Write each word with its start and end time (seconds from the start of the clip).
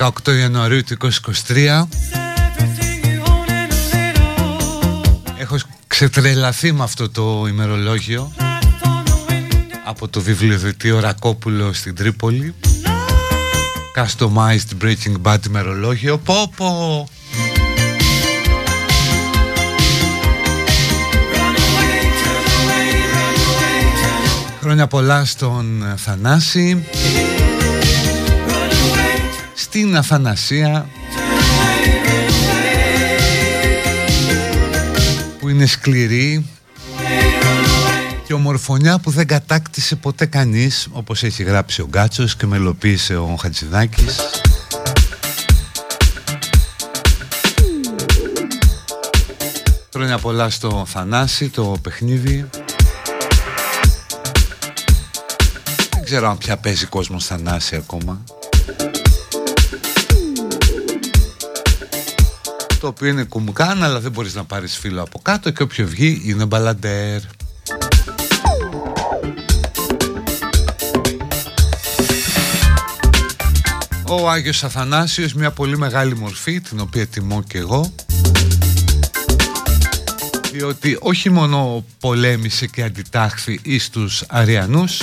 18 0.00 0.10
Ιανουαρίου 0.38 0.82
του 0.84 0.96
2023 1.46 1.82
Έχω 5.38 5.56
ξετρελαθεί 5.86 6.72
με 6.72 6.82
αυτό 6.82 7.10
το 7.10 7.46
ημερολόγιο 7.48 8.32
από 9.84 10.08
το 10.08 10.20
βιβλιοδετείο 10.20 11.00
Ρακόπουλο 11.00 11.72
στην 11.72 11.94
Τρίπολη. 11.94 12.54
Customized 13.96 14.84
Breaking 14.84 15.22
Bad 15.22 15.46
ημερολόγιο. 15.46 16.18
Πω 16.18 16.52
πω. 16.56 17.08
Χρόνια 24.60 24.86
πολλά 24.86 25.24
στον 25.24 25.94
Θανάση 25.96 26.84
στην 29.72 29.96
Αθανασία 29.96 30.88
που 35.38 35.48
είναι 35.48 35.66
σκληρή 35.66 36.46
και 38.26 38.34
ομορφωνιά 38.34 38.98
που 38.98 39.10
δεν 39.10 39.26
κατάκτησε 39.26 39.96
ποτέ 39.96 40.26
κανείς 40.26 40.88
όπως 40.92 41.22
έχει 41.22 41.42
γράψει 41.42 41.80
ο 41.80 41.86
Γκάτσος 41.86 42.36
και 42.36 42.46
μελοποίησε 42.46 43.16
ο 43.16 43.36
Χατζηδάκης. 43.40 44.16
Χρόνια 49.92 50.18
πολλά 50.18 50.50
στο 50.50 50.84
Θανάση, 50.88 51.48
το 51.48 51.76
παιχνίδι. 51.82 52.48
Δεν 55.90 56.04
ξέρω 56.04 56.30
αν 56.30 56.38
πια 56.38 56.56
παίζει 56.56 56.86
κόσμος 56.86 57.26
Θανάση 57.26 57.76
ακόμα 57.76 58.24
το 62.80 62.86
οποίο 62.86 63.08
είναι 63.08 63.22
κουμκάν 63.22 63.82
αλλά 63.82 64.00
δεν 64.00 64.10
μπορείς 64.10 64.34
να 64.34 64.44
πάρεις 64.44 64.76
φύλλο 64.76 65.02
από 65.02 65.18
κάτω 65.18 65.50
και 65.50 65.62
όποιο 65.62 65.86
βγει 65.86 66.22
είναι 66.24 66.44
μπαλαντέρ. 66.44 67.20
Ο 74.08 74.30
Άγιος 74.30 74.64
Αθανάσιος, 74.64 75.34
μια 75.34 75.50
πολύ 75.50 75.78
μεγάλη 75.78 76.16
μορφή, 76.16 76.60
την 76.60 76.80
οποία 76.80 77.06
τιμώ 77.06 77.42
και 77.42 77.58
εγώ. 77.58 77.94
Διότι 80.52 80.96
όχι 81.00 81.30
μόνο 81.30 81.84
πολέμησε 82.00 82.66
και 82.66 82.82
αντιτάχθη 82.82 83.60
εις 83.62 83.90
τους 83.90 84.24
Αριανούς 84.28 85.00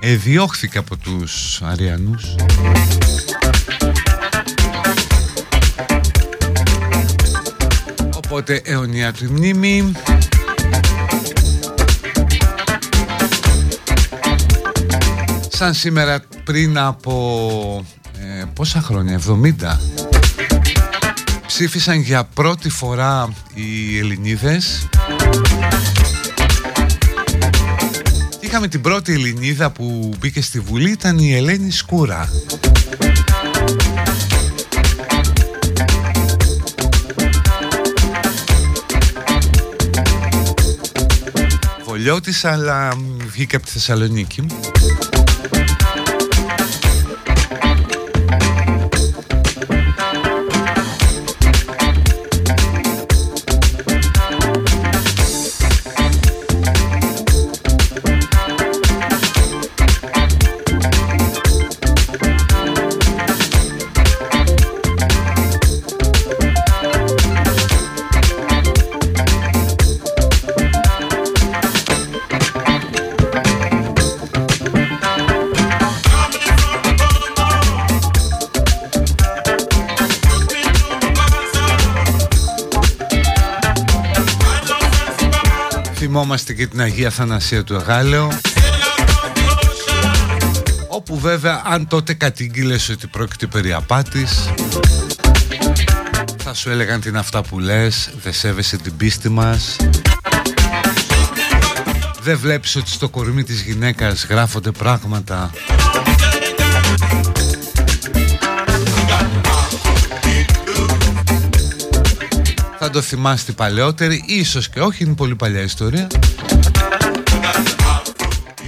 εδιώχθηκε 0.00 0.78
από 0.78 0.96
τους 0.96 1.62
Αριανούς 1.62 2.34
οπότε 8.32 8.60
αιωνία 8.64 9.12
του 9.12 9.24
μνήμη. 9.32 9.92
Σαν 15.48 15.74
σήμερα 15.74 16.22
πριν 16.44 16.78
από 16.78 17.84
ε, 18.18 18.44
πόσα 18.54 18.80
χρόνια, 18.80 19.20
70 19.26 19.76
ψήφισαν 21.46 22.00
για 22.00 22.24
πρώτη 22.24 22.68
φορά 22.68 23.32
οι 23.54 23.98
Ελληνίδες. 23.98 24.88
Είχαμε 28.40 28.68
την 28.68 28.80
πρώτη 28.80 29.12
Ελληνίδα 29.12 29.70
που 29.70 30.14
μπήκε 30.18 30.42
στη 30.42 30.60
Βουλή 30.60 30.90
ήταν 30.90 31.18
η 31.18 31.34
Ελένη 31.34 31.70
Σκούρα 31.70 32.28
Βολιώτης 42.02 42.44
αλλά 42.44 42.96
βγήκε 43.26 43.56
από 43.56 43.64
τη 43.64 43.70
Θεσσαλονίκη 43.72 44.46
θυμόμαστε 86.38 86.64
και 86.64 86.66
την 86.66 86.80
Αγία 86.80 87.10
Θανασία 87.10 87.64
του 87.64 87.74
Εγάλεο 87.74 88.28
όπου 90.88 91.18
βέβαια 91.18 91.62
αν 91.64 91.88
τότε 91.88 92.14
κατήγγειλες 92.14 92.88
ότι 92.88 93.06
πρόκειται 93.06 93.46
περί 93.46 93.72
απάτης 93.72 94.50
θα 96.36 96.54
σου 96.54 96.70
έλεγαν 96.70 97.00
την 97.00 97.16
αυτά 97.16 97.42
που 97.42 97.58
λες 97.58 98.10
δεν 98.22 98.32
σέβεσαι 98.32 98.76
την 98.76 98.96
πίστη 98.96 99.28
μας 99.28 99.76
δεν 102.22 102.38
βλέπεις 102.38 102.76
ότι 102.76 102.90
στο 102.90 103.08
κορμί 103.08 103.42
της 103.42 103.60
γυναίκας 103.60 104.24
γράφονται 104.24 104.70
πράγματα 104.70 105.50
Θα 112.84 112.90
το 112.90 113.00
θυμάστε 113.00 113.52
παλαιότεροι, 113.52 114.24
ίσως 114.26 114.68
και 114.68 114.80
όχι, 114.80 115.04
είναι 115.04 115.14
πολύ 115.14 115.34
παλιά 115.34 115.60
ιστορία. 115.60 116.06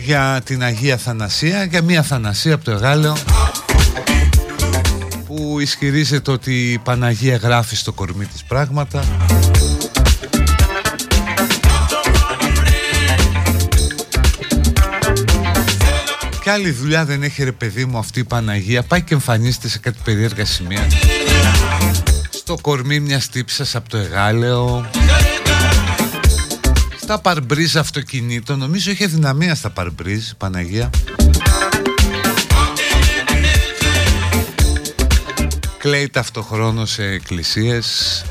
Για 0.01 0.41
την 0.45 0.63
Αγία 0.63 0.97
Θανασία, 0.97 1.65
για 1.65 1.83
μια 1.83 2.03
Θανασία 2.03 2.55
από 2.55 2.65
το 2.65 2.71
Εγάλεο 2.71 3.17
Που 5.27 5.61
ισχυρίζεται 5.61 6.31
ότι 6.31 6.73
η 6.73 6.79
Παναγία 6.79 7.37
γράφει 7.37 7.77
στο 7.77 7.93
κορμί 7.93 8.25
της 8.25 8.45
πράγματα. 8.45 9.05
Και 16.43 16.51
άλλη 16.51 16.71
δουλειά 16.71 17.05
δεν 17.05 17.23
έχει 17.23 17.45
ρε 17.45 17.53
παιδί 17.53 17.85
μου 17.85 17.99
αυτή 17.99 18.21
η 18.21 18.25
Παναγία. 18.25 18.83
Πάει 18.83 19.03
και 19.03 19.15
εμφανίζεται 19.15 19.69
σε 19.69 19.79
κάτι 19.79 19.99
περίεργα 20.05 20.45
σημεία 20.45 20.87
στο 22.47 22.59
κορμί 22.61 23.01
μιας 23.01 23.29
τύψας 23.29 23.75
από 23.75 23.89
το 23.89 23.97
Εγάλεο. 23.97 24.91
Στα 27.01 27.19
παρμπρίζ 27.19 27.77
αυτοκινήτων 27.77 28.59
Νομίζω 28.59 28.91
είχε 28.91 29.07
δυναμία 29.07 29.55
στα 29.55 29.71
παρμπρίζ 29.71 30.31
Παναγία. 30.39 30.91
Κλαίει 35.79 36.09
ταυτοχρόνως 36.09 36.91
σε 36.91 37.05
εκκλησίες 37.05 38.25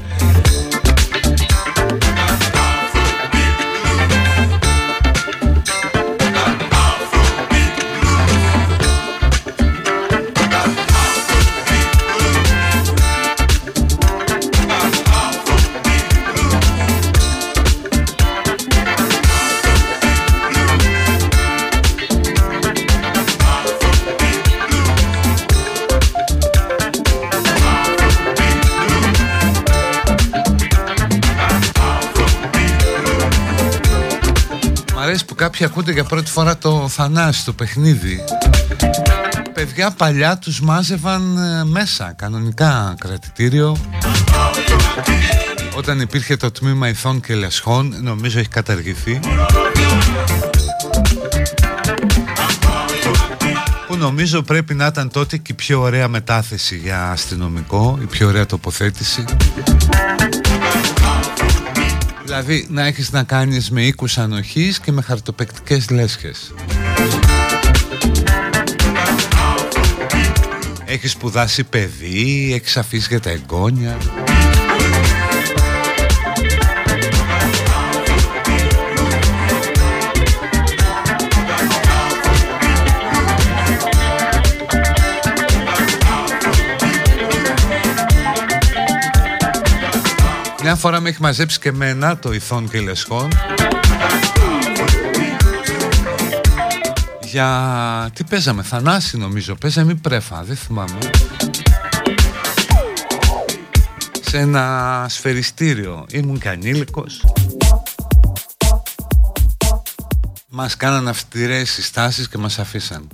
κάποιοι 35.43 35.65
ακούτε 35.65 35.91
για 35.91 36.03
πρώτη 36.03 36.31
φορά 36.31 36.57
το 36.57 36.87
Θανάση, 36.87 37.45
το 37.45 37.53
παιχνίδι. 37.53 38.23
Παιδιά 39.53 39.91
παλιά 39.91 40.37
τους 40.37 40.61
μάζευαν 40.61 41.37
ε, 41.37 41.63
μέσα, 41.63 42.13
κανονικά 42.15 42.95
κρατητήριο. 42.99 43.77
Όταν 45.75 45.99
υπήρχε 45.99 46.35
το 46.35 46.51
τμήμα 46.51 46.87
ηθών 46.87 47.21
και 47.21 47.35
λεσχών, 47.35 47.95
νομίζω 48.01 48.39
έχει 48.39 48.47
καταργηθεί. 48.47 49.19
Που 53.87 53.95
νομίζω 53.95 54.41
πρέπει 54.41 54.73
να 54.73 54.85
ήταν 54.85 55.09
τότε 55.09 55.37
και 55.37 55.51
η 55.51 55.55
πιο 55.55 55.81
ωραία 55.81 56.07
μετάθεση 56.07 56.77
για 56.77 57.11
αστυνομικό, 57.11 57.97
η 58.01 58.05
πιο 58.05 58.27
ωραία 58.27 58.45
τοποθέτηση 58.45 59.25
Δηλαδή 62.35 62.67
να 62.69 62.85
έχεις 62.85 63.11
να 63.11 63.23
κάνεις 63.23 63.69
με 63.69 63.81
οίκους 63.81 64.17
ανοχής 64.17 64.79
και 64.79 64.91
με 64.91 65.01
χαρτοπεκτικές 65.01 65.89
λέσχες. 65.89 66.53
Έχεις 70.85 71.11
σπουδάσει 71.11 71.63
παιδί, 71.63 72.51
έχεις 72.53 72.77
αφήσει 72.77 73.07
για 73.09 73.19
τα 73.19 73.29
εγγόνια 73.29 73.97
Μια 90.73 90.81
φορά 90.81 90.99
με 90.99 91.09
έχει 91.09 91.21
μαζέψει 91.21 91.59
και 91.59 91.69
εμένα 91.69 92.17
το 92.17 92.33
ηθόν 92.33 92.69
και 92.69 92.79
λεσχόν 92.79 93.27
Για... 97.21 98.09
Τι 98.13 98.23
παίζαμε, 98.23 98.63
Θανάση 98.63 99.17
νομίζω, 99.17 99.55
παίζαμε 99.55 99.93
πρέφα, 99.93 100.43
δεν 100.43 100.55
θυμάμαι. 100.55 100.97
Σε 104.21 104.37
ένα 104.37 105.05
σφαιριστήριο, 105.09 106.05
ήμουν 106.11 106.39
και 106.39 106.49
ανήλικος. 106.49 107.25
Μας 110.49 110.77
κάναν 110.77 111.07
αυστηρές 111.07 111.69
συστάσεις 111.69 112.29
και 112.29 112.37
μας 112.37 112.59
αφήσαν 112.59 113.07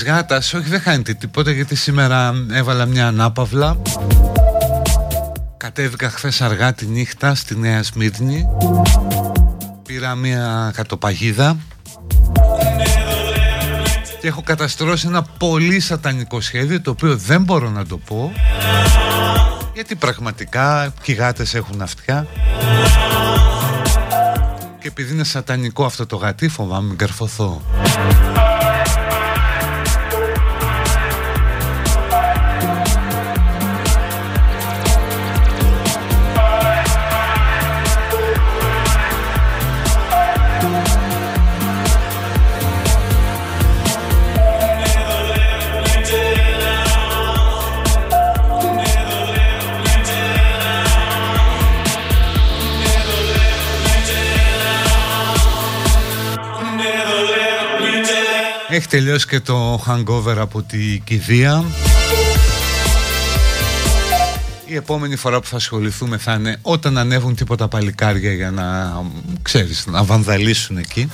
της 0.00 0.08
γάτας. 0.08 0.54
Όχι 0.54 0.68
δεν 0.68 0.80
χάνεται 0.80 1.14
τίποτα 1.14 1.50
γιατί 1.50 1.74
σήμερα 1.74 2.32
έβαλα 2.50 2.86
μια 2.86 3.06
ανάπαυλα. 3.06 3.76
Κατέβηκα 5.56 6.10
χθες 6.10 6.40
αργά 6.40 6.72
τη 6.72 6.86
νύχτα 6.86 7.34
στη 7.34 7.58
Νέα 7.58 7.82
Σμύρνη. 7.82 8.46
Πήρα 9.82 10.14
μια 10.14 10.72
κατοπαγίδα. 10.74 11.56
Και 14.20 14.26
έχω 14.26 14.42
καταστρώσει 14.42 15.06
ένα 15.06 15.22
πολύ 15.22 15.80
σατανικό 15.80 16.40
σχέδιο 16.40 16.80
το 16.80 16.90
οποίο 16.90 17.16
δεν 17.16 17.42
μπορώ 17.42 17.70
να 17.70 17.86
το 17.86 17.98
πω. 17.98 18.32
Γιατί 19.74 19.96
πραγματικά 19.96 20.92
και 21.02 21.12
οι 21.12 21.14
γάτες 21.14 21.54
έχουν 21.54 21.82
αυτιά. 21.82 22.26
Και 24.80 24.88
επειδή 24.88 25.12
είναι 25.12 25.24
σατανικό 25.24 25.84
αυτό 25.84 26.06
το 26.06 26.16
γατί 26.16 26.48
φοβάμαι 26.48 26.88
μην 26.88 26.96
καρφωθώ 26.96 27.62
τελειώσει 58.90 59.26
και 59.26 59.40
το 59.40 59.84
hangover 59.86 60.36
από 60.38 60.62
τη 60.62 61.00
κηδεία. 61.04 61.64
Η 64.66 64.74
επόμενη 64.74 65.16
φορά 65.16 65.40
που 65.40 65.46
θα 65.46 65.56
ασχοληθούμε 65.56 66.18
θα 66.18 66.32
είναι 66.32 66.58
όταν 66.62 66.98
ανέβουν 66.98 67.34
τίποτα 67.34 67.68
παλικάρια 67.68 68.32
για 68.32 68.50
να, 68.50 68.96
ξέρεις, 69.42 69.86
να 69.86 70.04
βανδαλίσουν 70.04 70.76
εκεί. 70.76 71.10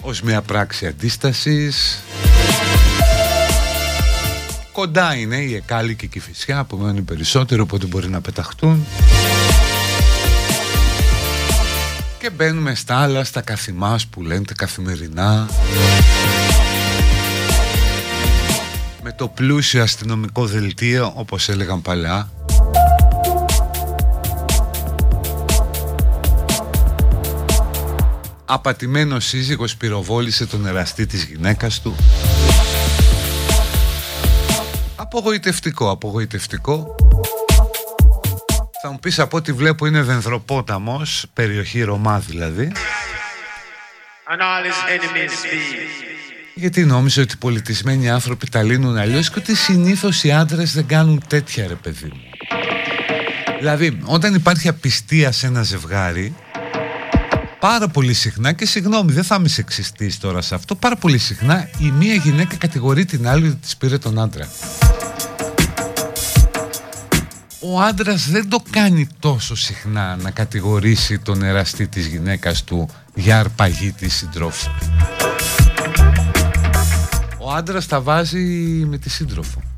Ως 0.00 0.22
μια 0.22 0.42
πράξη 0.42 0.86
αντίστασης. 0.86 2.02
Κοντά 4.72 5.14
είναι 5.14 5.36
η 5.36 5.54
Εκάλη 5.54 5.94
και 5.94 6.04
η 6.04 6.08
Κηφισιά 6.08 6.64
που 6.64 6.76
μένουν 6.76 7.04
περισσότερο 7.04 7.62
οπότε 7.62 7.86
μπορεί 7.86 8.08
να 8.08 8.20
πεταχτούν 8.20 8.86
και 12.24 12.30
μπαίνουμε 12.30 12.74
στα 12.74 12.96
άλλα, 12.96 13.24
στα 13.24 13.40
καθημάς 13.40 14.06
που 14.06 14.22
λένε 14.22 14.44
καθημερινά. 14.56 15.48
Με 19.02 19.12
το 19.12 19.28
πλούσιο 19.28 19.82
αστυνομικό 19.82 20.46
δελτίο 20.46 21.12
όπως 21.16 21.48
έλεγαν 21.48 21.82
παλιά. 21.82 22.30
Απατημένο 28.44 29.20
σύζυγος 29.20 29.76
πυροβόλησε 29.76 30.46
τον 30.46 30.66
εραστή 30.66 31.06
της 31.06 31.24
γυναίκας 31.24 31.80
του. 31.80 31.94
Απογοητευτικό, 34.96 35.90
απογοητευτικό 35.90 36.94
θα 38.86 38.92
μου 38.92 38.98
πεις 38.98 39.18
από 39.18 39.36
ό,τι 39.36 39.52
βλέπω 39.52 39.86
είναι 39.86 40.02
Δενδροπόταμος, 40.02 41.26
περιοχή 41.32 41.82
Ρωμά 41.82 42.18
δηλαδή. 42.18 42.72
Γιατί 46.54 46.84
νόμιζα 46.84 47.22
ότι 47.22 47.34
οι 47.34 47.38
πολιτισμένοι 47.38 48.10
άνθρωποι 48.10 48.48
τα 48.48 48.62
λύνουν 48.62 48.96
αλλιώς 48.96 49.30
και 49.30 49.38
ότι 49.38 49.54
συνήθως 49.54 50.24
οι 50.24 50.32
άντρες 50.32 50.72
δεν 50.74 50.86
κάνουν 50.86 51.22
τέτοια 51.28 51.66
ρε 51.66 51.74
παιδί 51.74 52.06
μου. 52.06 52.20
Δηλαδή, 53.58 53.98
όταν 54.04 54.34
υπάρχει 54.34 54.68
απιστία 54.68 55.32
σε 55.32 55.46
ένα 55.46 55.62
ζευγάρι, 55.62 56.34
πάρα 57.60 57.88
πολύ 57.88 58.12
συχνά, 58.12 58.52
και 58.52 58.66
συγγνώμη, 58.66 59.12
δεν 59.12 59.24
θα 59.24 59.34
είμαι 59.34 59.48
σεξιστής 59.48 60.18
τώρα 60.18 60.40
σε 60.40 60.54
αυτό, 60.54 60.74
πάρα 60.74 60.96
πολύ 60.96 61.18
συχνά 61.18 61.68
η 61.78 61.90
μία 61.90 62.14
γυναίκα 62.14 62.56
κατηγορεί 62.56 63.04
την 63.04 63.28
άλλη 63.28 63.46
ότι 63.46 63.56
της 63.56 63.76
πήρε 63.76 63.98
τον 63.98 64.18
άντρα 64.18 64.48
ο 67.66 67.80
άντρας 67.80 68.30
δεν 68.30 68.48
το 68.48 68.62
κάνει 68.70 69.08
τόσο 69.18 69.56
συχνά 69.56 70.16
να 70.16 70.30
κατηγορήσει 70.30 71.18
τον 71.18 71.42
εραστή 71.42 71.86
της 71.86 72.06
γυναίκας 72.06 72.64
του 72.64 72.88
για 73.14 73.38
αρπαγή 73.38 73.92
της 73.92 74.14
συντρόφου. 74.14 74.70
Ο 77.38 77.52
άντρας 77.52 77.86
τα 77.86 78.00
βάζει 78.00 78.38
με 78.88 78.98
τη 78.98 79.10
σύντροφο. 79.10 79.73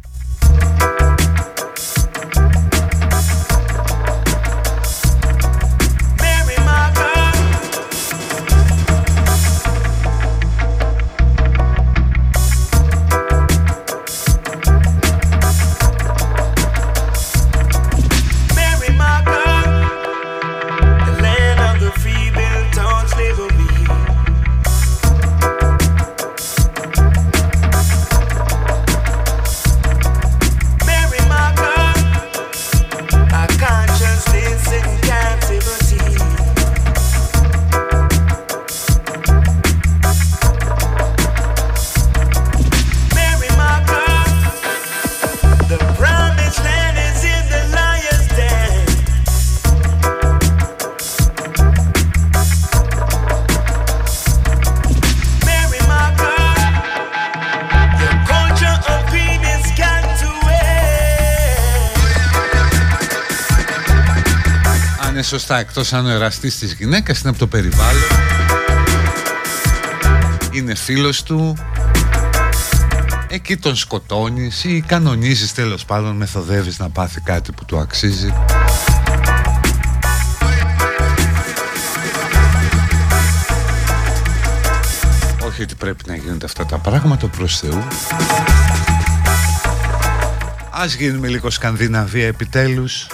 Σωστά 65.26 65.58
εκτός 65.58 65.92
αν 65.92 66.06
ο 66.06 66.08
εραστής 66.08 66.58
της 66.58 66.72
γυναίκας 66.72 67.20
είναι 67.20 67.28
από 67.30 67.38
το 67.38 67.46
περιβάλλον 67.46 68.02
είναι 70.52 70.74
φίλος 70.74 71.22
του 71.22 71.56
εκεί 73.28 73.56
τον 73.56 73.76
σκοτώνεις 73.76 74.64
ή 74.64 74.84
κανονίζεις 74.86 75.54
τέλος 75.54 75.84
πάντων 75.84 76.16
μεθοδεύεις 76.16 76.78
να 76.78 76.90
πάθει 76.90 77.20
κάτι 77.20 77.52
που 77.52 77.64
του 77.64 77.78
αξίζει. 77.78 78.32
Όχι 85.46 85.62
ότι 85.62 85.74
πρέπει 85.74 86.04
να 86.06 86.16
γίνονται 86.16 86.44
αυτά 86.44 86.66
τα 86.66 86.78
πράγματα 86.78 87.26
προς 87.26 87.58
Θεού. 87.58 87.86
Ας 90.70 90.94
γίνουμε 90.94 91.28
λίγο 91.28 91.50
Σκανδιναβία 91.50 92.26
επιτέλους 92.26 93.06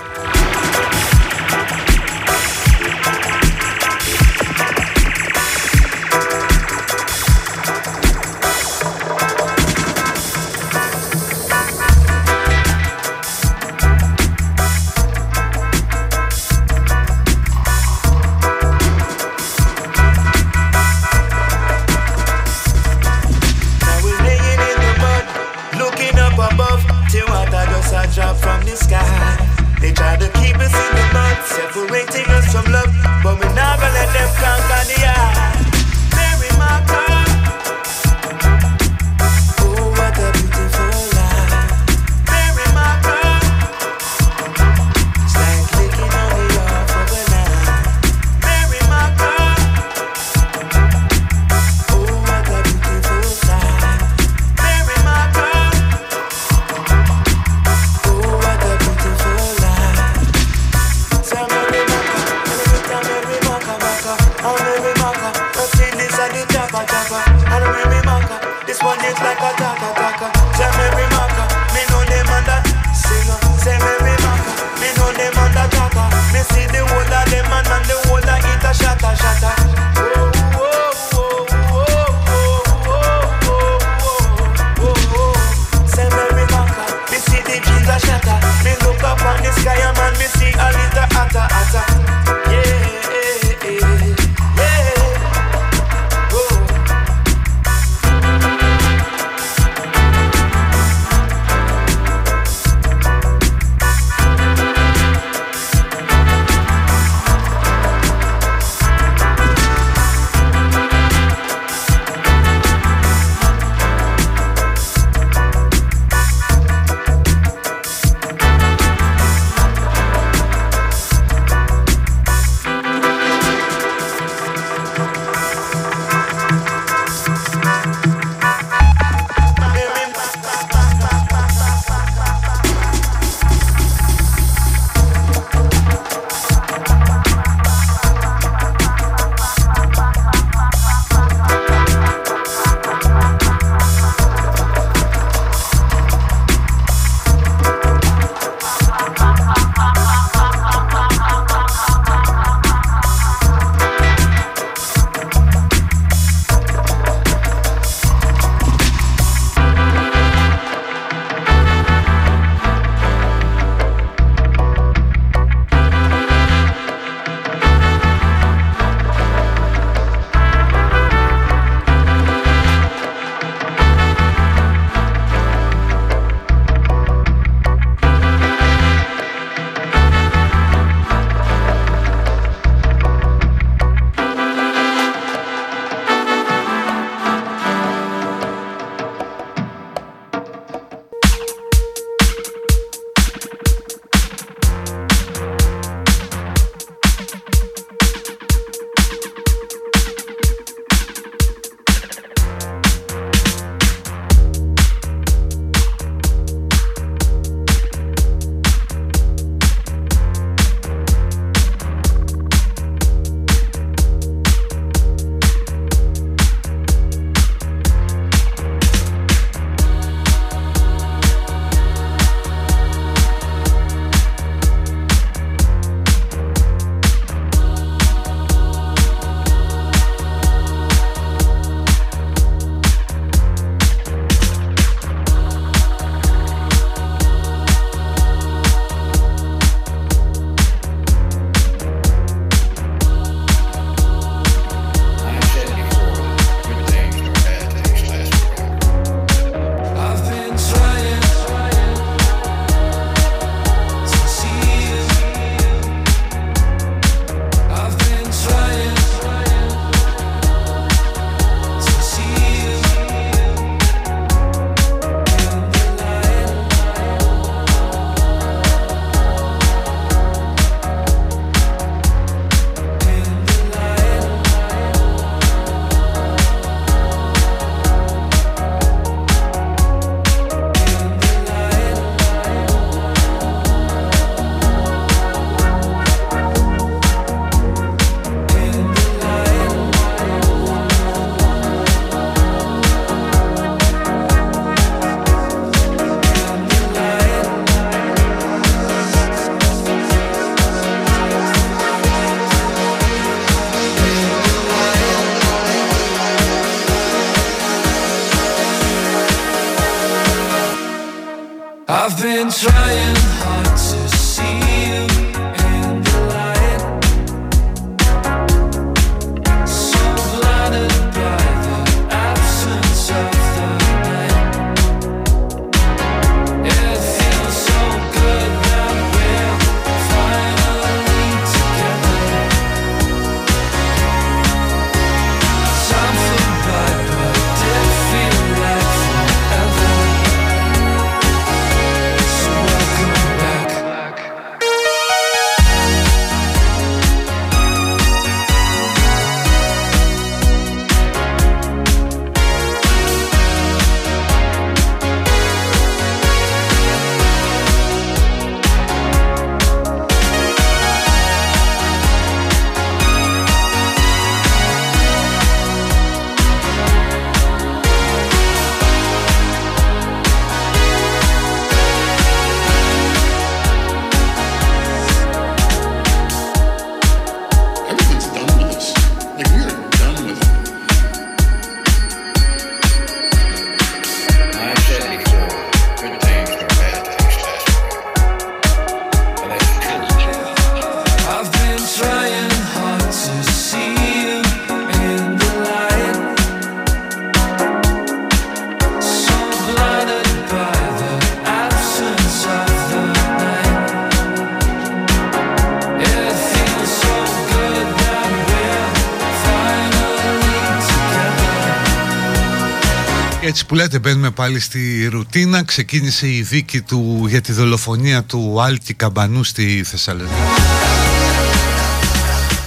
που 413.67 413.75
λέτε 413.75 413.99
μπαίνουμε 413.99 414.31
πάλι 414.31 414.61
στη 414.61 415.09
ρουτίνα. 415.13 415.65
Ξεκίνησε 415.65 416.29
η 416.29 416.43
δίκη 416.43 416.81
του 416.81 417.27
για 417.29 417.41
τη 417.41 417.53
δολοφονία 417.53 418.23
του 418.23 418.63
Άλκη 418.63 418.95
Καμπανού 418.95 419.45
στη 419.45 419.83
Θεσσαλονίκη. 419.85 420.35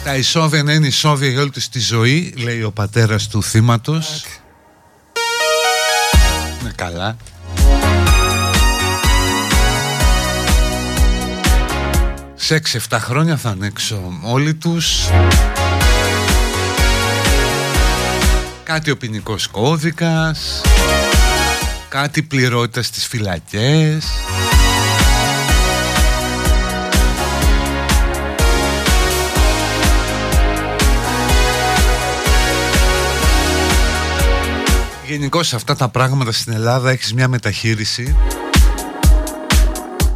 Τα 0.03 0.15
ισόβια 0.15 0.63
να 0.63 0.73
είναι 0.73 0.87
ισόβια 0.87 1.29
για 1.29 1.41
όλη 1.41 1.49
τους 1.49 1.69
τη 1.69 1.79
ζωή 1.79 2.33
Λέει 2.37 2.63
ο 2.63 2.71
πατέρας 2.71 3.27
του 3.27 3.43
θύματος. 3.43 4.25
Είναι 6.61 6.71
καλά. 6.75 7.17
Σε 12.35 12.61
6-7 12.89 12.97
χρόνια 12.99 13.37
θα 13.37 13.49
ανέξω 13.49 14.19
όλοι 14.21 14.53
τους 14.53 15.09
Κάτι 18.65 18.91
ο 18.91 18.97
ποινικός 18.97 19.47
κώδικας 19.47 20.61
Κάτι 21.89 22.23
πληρότητας 22.23 22.85
στις 22.85 23.07
φυλακές. 23.07 24.05
Γενικώ 35.07 35.39
αυτά 35.39 35.75
τα 35.75 35.89
πράγματα 35.89 36.31
στην 36.31 36.53
Ελλάδα 36.53 36.91
έχεις 36.91 37.13
μια 37.13 37.27
μεταχείριση 37.27 38.15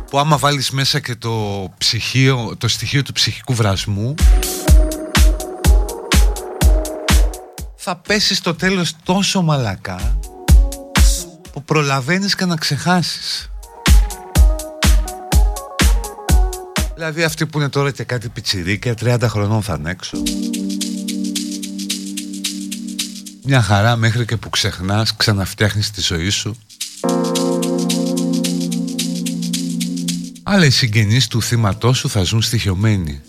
που 0.09 0.19
άμα 0.19 0.37
βάλεις 0.37 0.71
μέσα 0.71 0.99
και 0.99 1.15
το, 1.15 1.67
ψυχείο, 1.77 2.55
το 2.57 2.67
στοιχείο 2.67 3.03
του 3.03 3.11
ψυχικού 3.11 3.53
βρασμού 3.53 4.15
θα 7.91 7.97
πέσει 7.97 8.35
στο 8.35 8.55
τέλος 8.55 8.93
τόσο 9.03 9.41
μαλακά 9.41 10.19
που 11.51 11.63
προλαβαίνεις 11.63 12.35
και 12.35 12.45
να 12.45 12.55
ξεχάσεις. 12.55 13.49
Δηλαδή 16.93 17.23
αυτοί 17.23 17.45
που 17.45 17.59
είναι 17.59 17.69
τώρα 17.69 17.91
και 17.91 18.03
κάτι 18.03 18.29
πιτσιρίκια 18.29 18.93
30 19.01 19.17
χρονών 19.21 19.61
θα 19.61 19.79
έξω. 19.85 20.17
Μια 23.43 23.61
χαρά 23.61 23.95
μέχρι 23.95 24.25
και 24.25 24.37
που 24.37 24.49
ξεχνάς 24.49 25.15
ξαναφτιάχνεις 25.15 25.91
τη 25.91 26.01
ζωή 26.01 26.29
σου. 26.29 26.57
Αλλά 30.43 30.65
οι 30.65 30.69
συγγενείς 30.69 31.27
του 31.27 31.41
θύματός 31.41 31.97
σου 31.97 32.09
θα 32.09 32.23
ζουν 32.23 32.41
στοιχειωμένοι. 32.41 33.21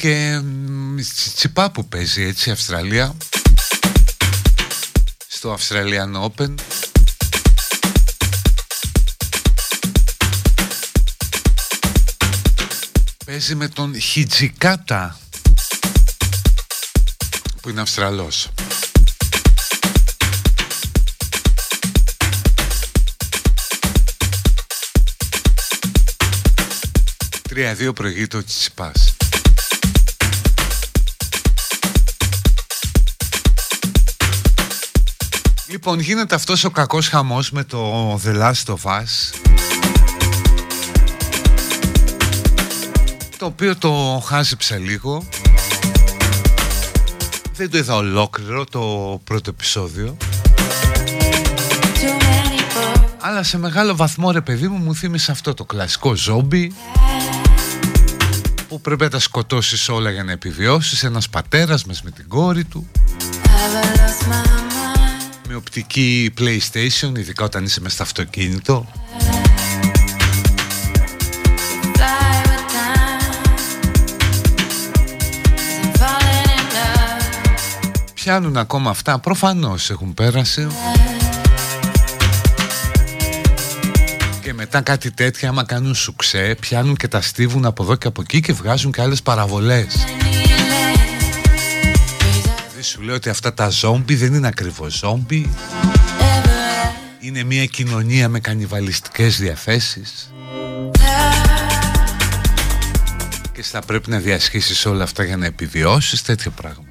Και 0.00 0.40
τσιπά 1.34 1.70
που 1.70 1.88
παίζει 1.88 2.22
έτσι 2.22 2.50
Αυστραλία 2.50 3.16
στο 5.28 5.56
Australian 5.58 6.30
Open 6.30 6.54
Παίζει 13.26 13.54
με 13.54 13.68
τον 13.68 14.00
Χιτζικάτα 14.00 15.18
που 17.60 17.68
είναι 17.68 17.80
Αυστραλός. 17.80 18.48
Τρία-δύο 27.48 27.92
προηγείται 27.92 28.36
ο 28.36 28.44
Τσιπάς. 28.44 29.09
Λοιπόν, 35.82 36.00
γίνεται 36.00 36.34
αυτός 36.34 36.64
ο 36.64 36.70
κακός 36.70 37.08
χαμός 37.08 37.50
με 37.50 37.64
το 37.64 38.14
The 38.24 38.34
Last 38.36 38.74
of 38.74 38.82
Us. 38.82 39.34
Το 43.38 43.46
οποίο 43.46 43.76
το 43.76 44.22
χάζεψα 44.26 44.76
λίγο. 44.76 45.28
Δεν 47.52 47.70
το 47.70 47.78
είδα 47.78 47.94
ολόκληρο 47.94 48.64
το 48.64 48.80
πρώτο 49.24 49.50
επεισόδιο. 49.50 50.16
Αλλά 53.20 53.42
σε 53.42 53.58
μεγάλο 53.58 53.96
βαθμό 53.96 54.30
ρε 54.30 54.40
παιδί 54.40 54.68
μου 54.68 54.76
μου 54.76 54.94
θύμισε 54.94 55.30
αυτό 55.30 55.54
το 55.54 55.64
κλασικό 55.64 56.14
ζόμπι 56.14 56.72
που 58.68 58.80
πρέπει 58.80 59.02
να 59.02 59.10
τα 59.10 59.18
σκοτώσεις 59.18 59.88
όλα 59.88 60.10
για 60.10 60.24
να 60.24 60.32
επιβιώσεις. 60.32 61.02
Ένας 61.02 61.28
πατέρας 61.28 61.84
μες 61.84 62.02
με 62.02 62.10
την 62.10 62.28
κόρη 62.28 62.64
του. 62.64 62.90
Με 64.28 64.69
οπτική 65.60 66.32
PlayStation 66.38 67.18
ειδικά 67.18 67.44
όταν 67.44 67.64
είσαι 67.64 67.80
μες 67.80 67.92
στο 67.92 68.02
αυτοκίνητο. 68.02 68.86
Πιάνουν 78.14 78.56
ακόμα 78.56 78.90
αυτά 78.90 79.18
προφανώς 79.18 79.90
έχουν 79.90 80.14
πέρασει 80.14 80.66
και 84.42 84.52
μετά 84.54 84.80
κάτι 84.80 85.10
τέτοια 85.10 85.48
άμα 85.48 85.64
κάνουν 85.64 85.94
σουξέ 85.94 86.56
πιάνουν 86.60 86.96
και 86.96 87.08
τα 87.08 87.20
στίβουν 87.20 87.64
από 87.64 87.82
εδώ 87.82 87.96
και 87.96 88.06
από 88.06 88.20
εκεί 88.20 88.40
και 88.40 88.52
βγάζουν 88.52 88.92
και 88.92 89.00
άλλες 89.00 89.22
παραβολές. 89.22 90.06
Δεν 90.20 90.29
σου 92.90 93.00
λέω 93.00 93.14
ότι 93.14 93.28
αυτά 93.28 93.54
τα 93.54 93.68
ζόμπι 93.68 94.14
δεν 94.14 94.34
είναι 94.34 94.46
ακριβώς 94.46 94.94
ζόμπι 94.94 95.50
είναι 97.20 97.42
μια 97.42 97.66
κοινωνία 97.66 98.28
με 98.28 98.40
κανιβαλιστικές 98.40 99.38
διαθέσεις. 99.38 100.32
Και 103.52 103.62
θα 103.62 103.80
πρέπει 103.80 104.10
να 104.10 104.18
διασχίσεις 104.18 104.86
όλα 104.86 105.02
αυτά 105.02 105.24
για 105.24 105.36
να 105.36 105.46
επιβιώσεις 105.46 106.22
τέτοιο 106.22 106.50
πράγμα 106.50 106.89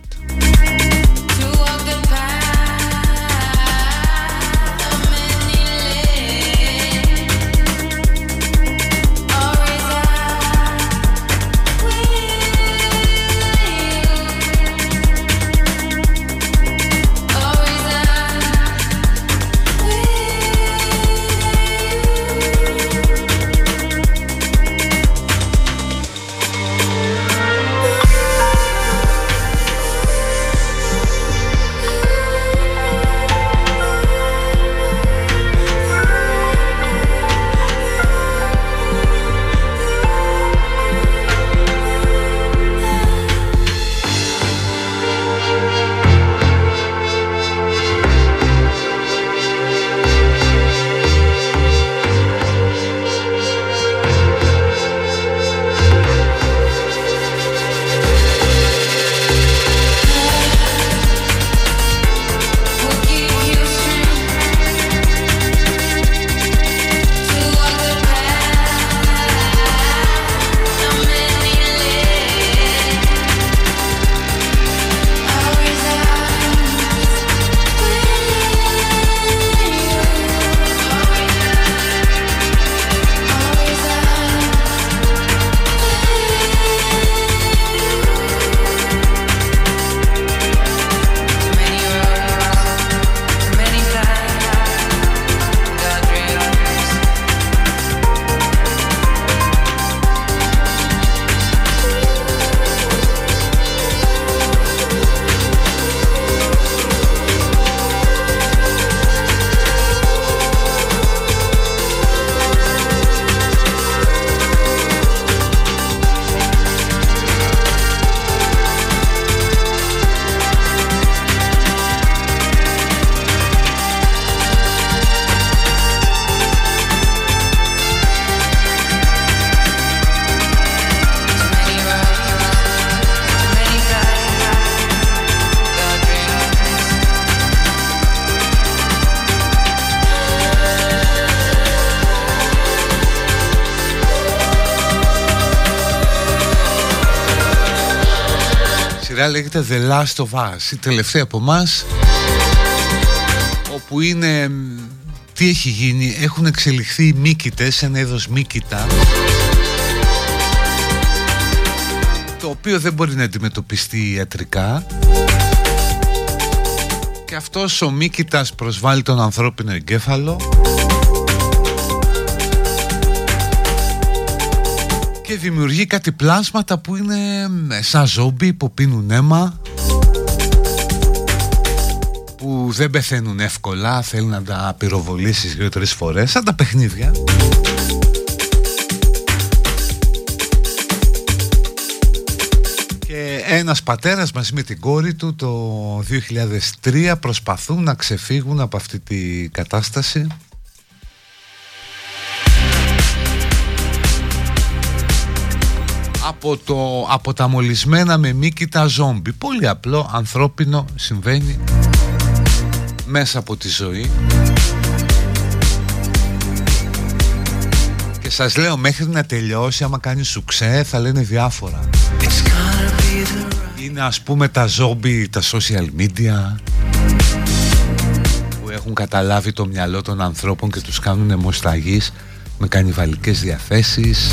λέγεται 149.28 149.66
The 149.70 149.92
Last 149.92 150.24
of 150.26 150.40
Us, 150.40 150.72
η 150.72 150.76
τελευταία 150.76 151.24
από 151.24 151.38
εμάς, 151.38 151.86
όπου 153.74 154.02
είναι... 154.02 154.52
Τι 155.34 155.50
έχει 155.50 155.70
γίνει, 155.70 156.18
έχουν 156.22 156.46
εξελιχθεί 156.46 157.08
οι 157.08 157.14
μύκητες, 157.14 157.84
ένα 157.84 158.00
είδος 158.00 158.28
μύκητα 158.28 158.88
το 162.40 162.48
οποίο 162.48 162.80
δεν 162.80 162.94
μπορεί 162.94 163.16
να 163.16 163.24
αντιμετωπιστεί 163.24 164.12
ιατρικά. 164.12 164.86
Και 167.26 167.36
αυτός 167.36 167.82
ο 167.82 167.92
μύκητας 167.92 168.54
προσβάλλει 168.54 169.02
τον 169.02 169.22
ανθρώπινο 169.22 169.72
εγκέφαλο 169.72 170.40
και 175.30 175.38
δημιουργεί 175.38 175.86
κάτι 175.86 176.12
πλάσματα 176.12 176.78
που 176.78 176.96
είναι 176.96 177.48
σαν 177.82 178.08
ζόμπι 178.08 178.54
που 178.54 178.72
πίνουν 178.72 179.12
αίμα 179.12 179.62
που 182.38 182.70
δεν 182.72 182.90
πεθαίνουν 182.90 183.40
εύκολα 183.40 184.02
θέλουν 184.02 184.30
να 184.30 184.42
τα 184.42 184.76
πυροβολήσεις 184.78 185.56
δύο-τρεις 185.56 185.94
φορές 185.94 186.32
σαν 186.32 186.44
τα 186.44 186.54
παιχνίδια. 186.54 187.12
Ένας 193.48 193.84
πατέρας 193.84 194.32
μαζί 194.32 194.54
με 194.54 194.62
την 194.62 194.80
κόρη 194.80 195.14
του 195.14 195.36
το 195.36 196.04
2003 196.84 197.14
προσπαθούν 197.20 197.84
να 197.84 197.94
ξεφύγουν 197.94 198.60
από 198.60 198.78
αυτή 198.78 199.00
τη 199.00 199.50
κατάσταση 199.50 200.28
από, 206.30 206.58
το, 206.58 207.08
από 207.10 207.34
τα 207.34 207.48
μολυσμένα 207.48 208.18
με 208.18 208.34
μήκητα 208.34 208.86
ζόμπι. 208.86 209.34
Πολύ 209.34 209.68
απλό, 209.68 210.10
ανθρώπινο, 210.14 210.86
συμβαίνει 210.96 211.60
μέσα 213.06 213.40
από 213.40 213.58
τη 213.58 213.70
ζωή. 213.70 214.10
Και 218.22 218.30
σας 218.30 218.58
λέω 218.58 218.78
μέχρι 218.78 219.08
να 219.08 219.24
τελειώσει 219.24 219.84
άμα 219.84 219.98
κάνει 220.00 220.24
σουξέ 220.24 220.84
θα 220.84 221.00
λένε 221.00 221.22
διάφορα. 221.22 221.80
Είναι 223.84 224.02
ας 224.02 224.22
πούμε 224.22 224.48
τα 224.48 224.66
ζόμπι, 224.66 225.30
τα 225.30 225.42
social 225.42 225.88
media 226.00 226.56
που 228.62 228.70
έχουν 228.70 228.94
καταλάβει 228.94 229.54
το 229.54 229.66
μυαλό 229.66 230.02
των 230.02 230.22
ανθρώπων 230.22 230.72
και 230.72 230.82
τους 230.82 231.00
κάνουν 231.00 231.32
αιμοσταγείς 231.32 232.14
με 232.58 232.68
κανιβαλικές 232.68 233.40
διαθέσεις 233.40 234.30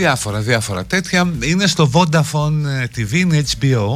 Διάφορα, 0.00 0.40
διάφορα 0.40 0.84
τέτοια. 0.84 1.32
Είναι 1.42 1.66
στο 1.66 1.90
Vodafone 1.92 2.84
TV, 2.96 3.12
είναι 3.12 3.44
HBO. 3.60 3.94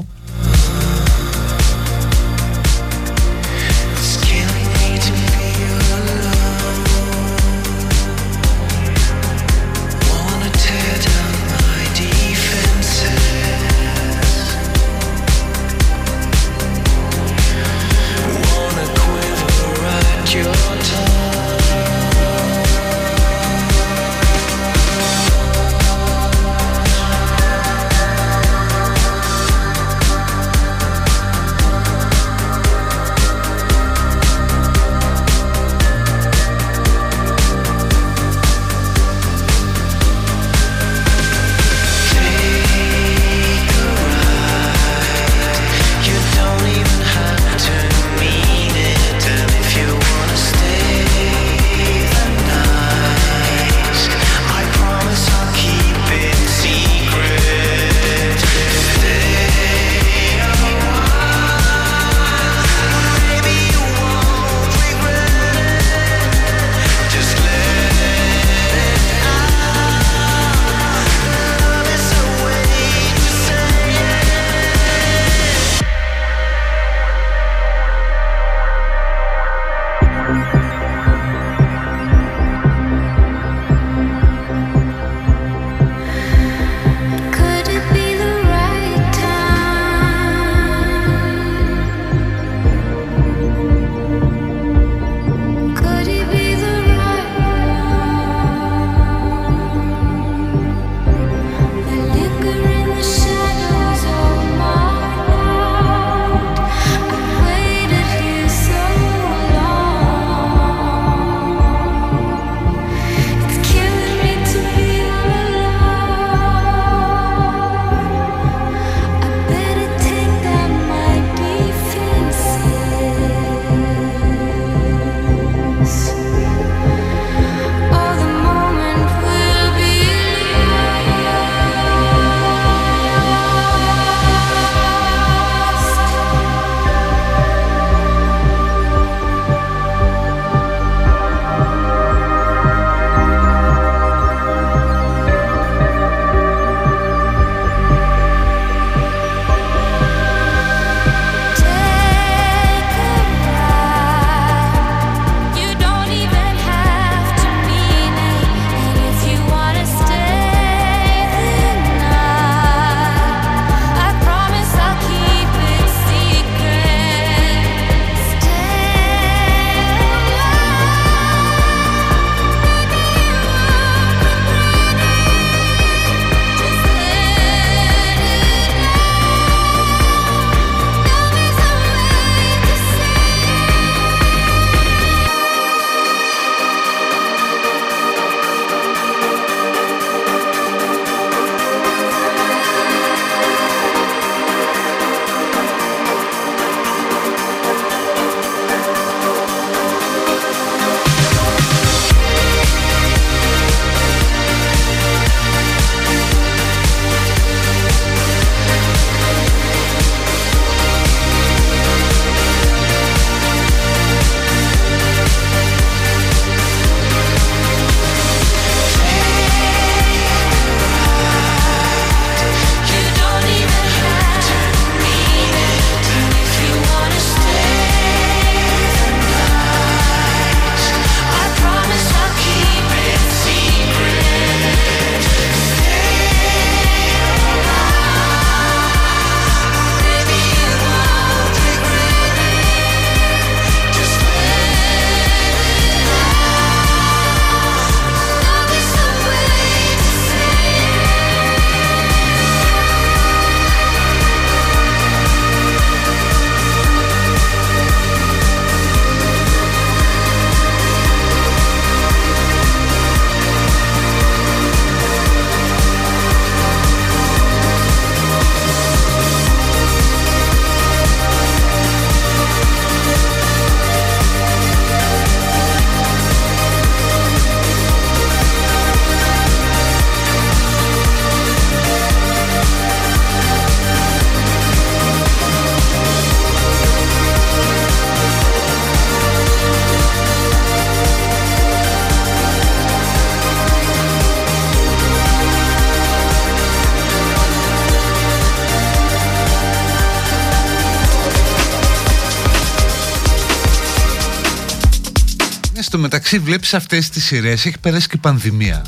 Μεταξύ 306.14 306.38
βλέπεις 306.38 306.74
αυτές 306.74 307.08
τις 307.08 307.24
σειρές, 307.24 307.66
έχει 307.66 307.78
περάσει 307.78 308.08
και 308.08 308.16
η 308.16 308.18
πανδημία. 308.18 308.84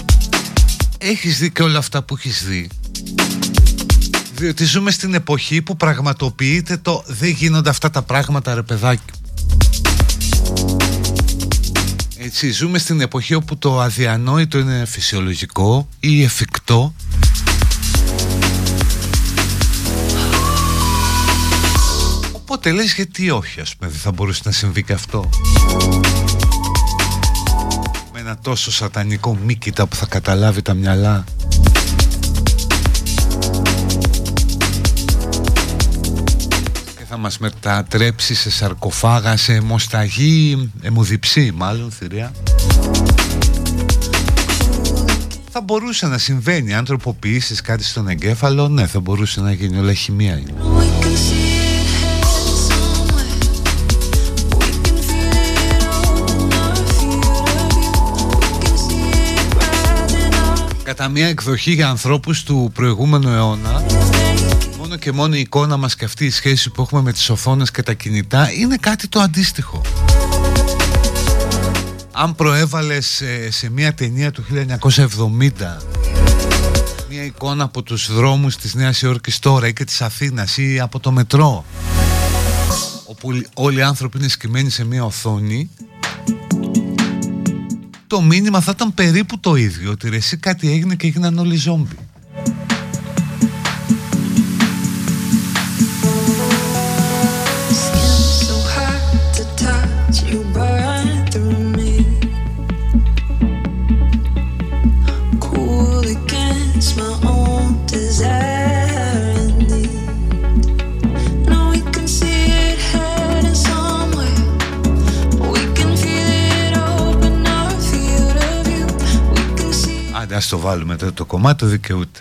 Έχεις 0.98 1.38
δει 1.38 1.50
και 1.50 1.62
όλα 1.62 1.78
αυτά 1.78 2.02
που 2.02 2.16
έχεις 2.16 2.44
δει; 2.46 2.68
Διότι 4.34 4.64
ζούμε 4.64 4.90
στην 4.90 5.14
εποχή 5.14 5.62
που 5.62 5.76
πραγματοποιείται 5.76 6.76
το 6.76 7.04
δεν 7.06 7.28
γίνονται 7.28 7.70
αυτά 7.70 7.90
τα 7.90 8.02
πράγματα 8.02 8.54
ρε 8.54 8.62
παιδάκι. 8.62 9.02
Έτσι, 12.16 12.50
ζούμε 12.50 12.78
στην 12.78 13.00
εποχή 13.00 13.34
όπου 13.34 13.58
το 13.58 13.80
αδιανόητο 13.80 14.58
είναι 14.58 14.84
φυσιολογικό 14.86 15.88
ή 16.00 16.22
εφικτό 16.22 16.94
Οπότε 22.32 22.72
λες 22.72 22.94
γιατί 22.94 23.30
όχι 23.30 23.60
ας 23.60 23.76
πούμε 23.76 23.90
δεν 23.90 24.00
θα 24.00 24.12
μπορούσε 24.12 24.40
να 24.44 24.52
συμβεί 24.52 24.82
και 24.82 24.92
αυτό 24.92 25.28
Με 26.02 26.05
ένα 28.26 28.38
τόσο 28.42 28.72
σατανικό 28.72 29.34
μήκητα 29.44 29.86
που 29.86 29.96
θα 29.96 30.06
καταλάβει 30.06 30.62
τα 30.62 30.74
μυαλά 30.74 31.24
Και 36.96 37.04
θα 37.08 37.16
μας 37.16 37.38
μετατρέψει 37.38 38.34
σε 38.34 38.50
σαρκοφάγα, 38.50 39.36
σε 39.36 39.54
αιμοσταγή, 39.54 40.70
αιμοδιψή 40.82 41.52
μάλλον 41.54 41.90
θηρία 41.90 42.32
θα 45.50 45.60
μπορούσε 45.60 46.06
να 46.06 46.18
συμβαίνει 46.18 46.74
αν 46.74 46.84
τροποποιήσεις 46.84 47.60
κάτι 47.60 47.84
στον 47.84 48.08
εγκέφαλο 48.08 48.68
ναι 48.68 48.86
θα 48.86 49.00
μπορούσε 49.00 49.40
να 49.40 49.52
γίνει 49.52 49.78
όλα 49.78 49.92
χημεία 49.92 50.38
είναι. 50.38 50.52
Κατά 60.96 61.08
μια 61.08 61.26
εκδοχή 61.26 61.72
για 61.72 61.88
ανθρώπους 61.88 62.42
του 62.42 62.70
προηγούμενου 62.74 63.28
αιώνα 63.28 63.84
Μόνο 64.78 64.96
και 64.96 65.12
μόνο 65.12 65.34
η 65.34 65.40
εικόνα 65.40 65.76
μας 65.76 65.96
και 65.96 66.04
αυτή 66.04 66.24
η 66.24 66.30
σχέση 66.30 66.70
που 66.70 66.82
έχουμε 66.82 67.02
με 67.02 67.12
τις 67.12 67.30
οθόνες 67.30 67.70
και 67.70 67.82
τα 67.82 67.92
κινητά 67.92 68.52
Είναι 68.52 68.76
κάτι 68.76 69.08
το 69.08 69.20
αντίστοιχο. 69.20 69.80
Αν 72.12 72.34
προέβαλες 72.34 73.06
σε, 73.06 73.50
σε 73.50 73.70
μια 73.70 73.94
ταινία 73.94 74.30
του 74.30 74.44
1970 74.50 75.50
Μια 77.08 77.24
εικόνα 77.24 77.64
από 77.64 77.82
τους 77.82 78.12
δρόμους 78.12 78.56
της 78.56 78.74
Νέας 78.74 79.02
Υόρκης 79.02 79.38
τώρα 79.38 79.66
ή 79.68 79.72
και 79.72 79.84
της 79.84 80.02
Αθήνας 80.02 80.56
ή 80.56 80.80
από 80.80 81.00
το 81.00 81.10
μετρό 81.12 81.64
Όπου 83.06 83.42
όλοι 83.54 83.78
οι 83.78 83.82
άνθρωποι 83.82 84.18
είναι 84.18 84.28
σκημένοι 84.28 84.70
σε 84.70 84.84
μια 84.84 85.04
οθόνη 85.04 85.70
το 88.06 88.20
μήνυμα 88.20 88.60
θα 88.60 88.72
ήταν 88.74 88.94
περίπου 88.94 89.40
το 89.40 89.54
ίδιο 89.54 89.90
ότι 89.90 90.08
ρε, 90.08 90.16
εσύ 90.16 90.36
κάτι 90.36 90.70
έγινε 90.70 90.94
και 90.94 91.06
έγιναν 91.06 91.38
όλοι 91.38 91.56
ζόμπι 91.56 91.96
ας 120.36 120.48
το 120.48 120.58
βάλουμε 120.58 120.96
τώρα 120.96 121.12
το 121.12 121.24
κομμάτι 121.24 121.58
το 121.58 121.66
δικαιούται 121.66 122.20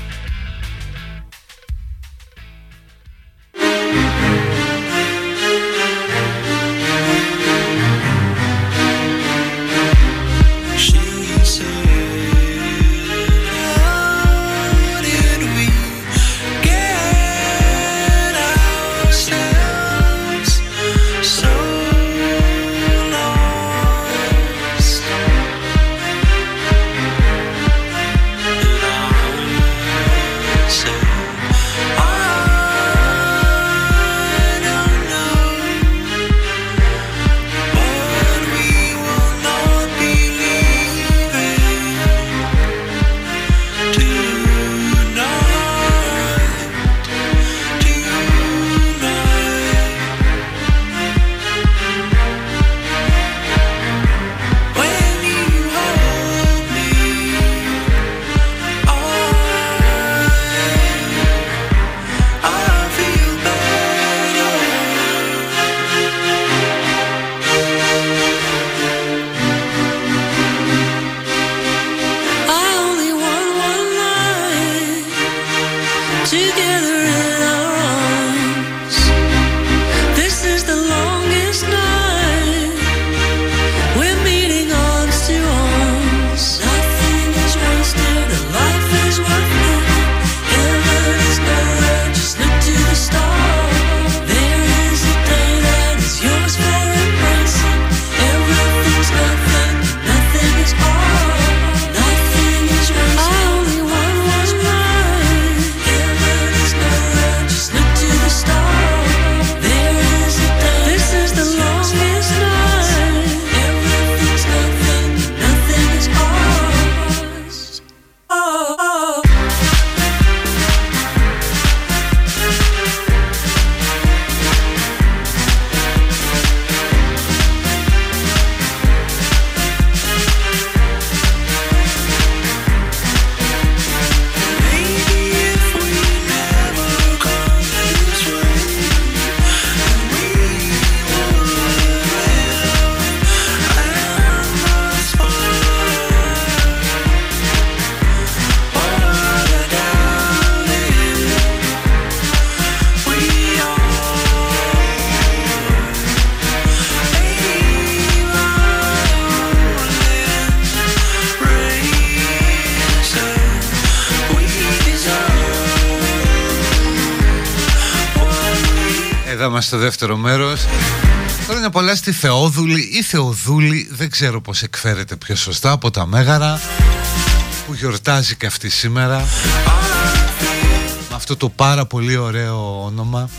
Στο 169.71 169.79
δεύτερο 169.79 170.15
μέρος. 170.17 170.65
Χρόνια 171.47 171.69
πολλά 171.69 171.95
στη 171.95 172.11
Θεόδουλη 172.11 172.81
ή 172.93 173.03
Θεοδούλη 173.03 173.87
Δεν 173.91 174.09
ξέρω 174.09 174.41
πως 174.41 174.61
εκφέρεται 174.61 175.15
πιο 175.15 175.35
σωστά 175.35 175.71
από 175.71 175.91
τα 175.91 176.05
Μέγαρα 176.05 176.61
Που 177.67 177.73
γιορτάζει 177.73 178.35
και 178.35 178.45
αυτή 178.45 178.69
σήμερα 178.69 179.17
Με 181.09 181.15
αυτό 181.15 181.37
το 181.37 181.49
πάρα 181.49 181.85
πολύ 181.85 182.17
ωραίο 182.17 182.83
όνομα. 182.83 183.29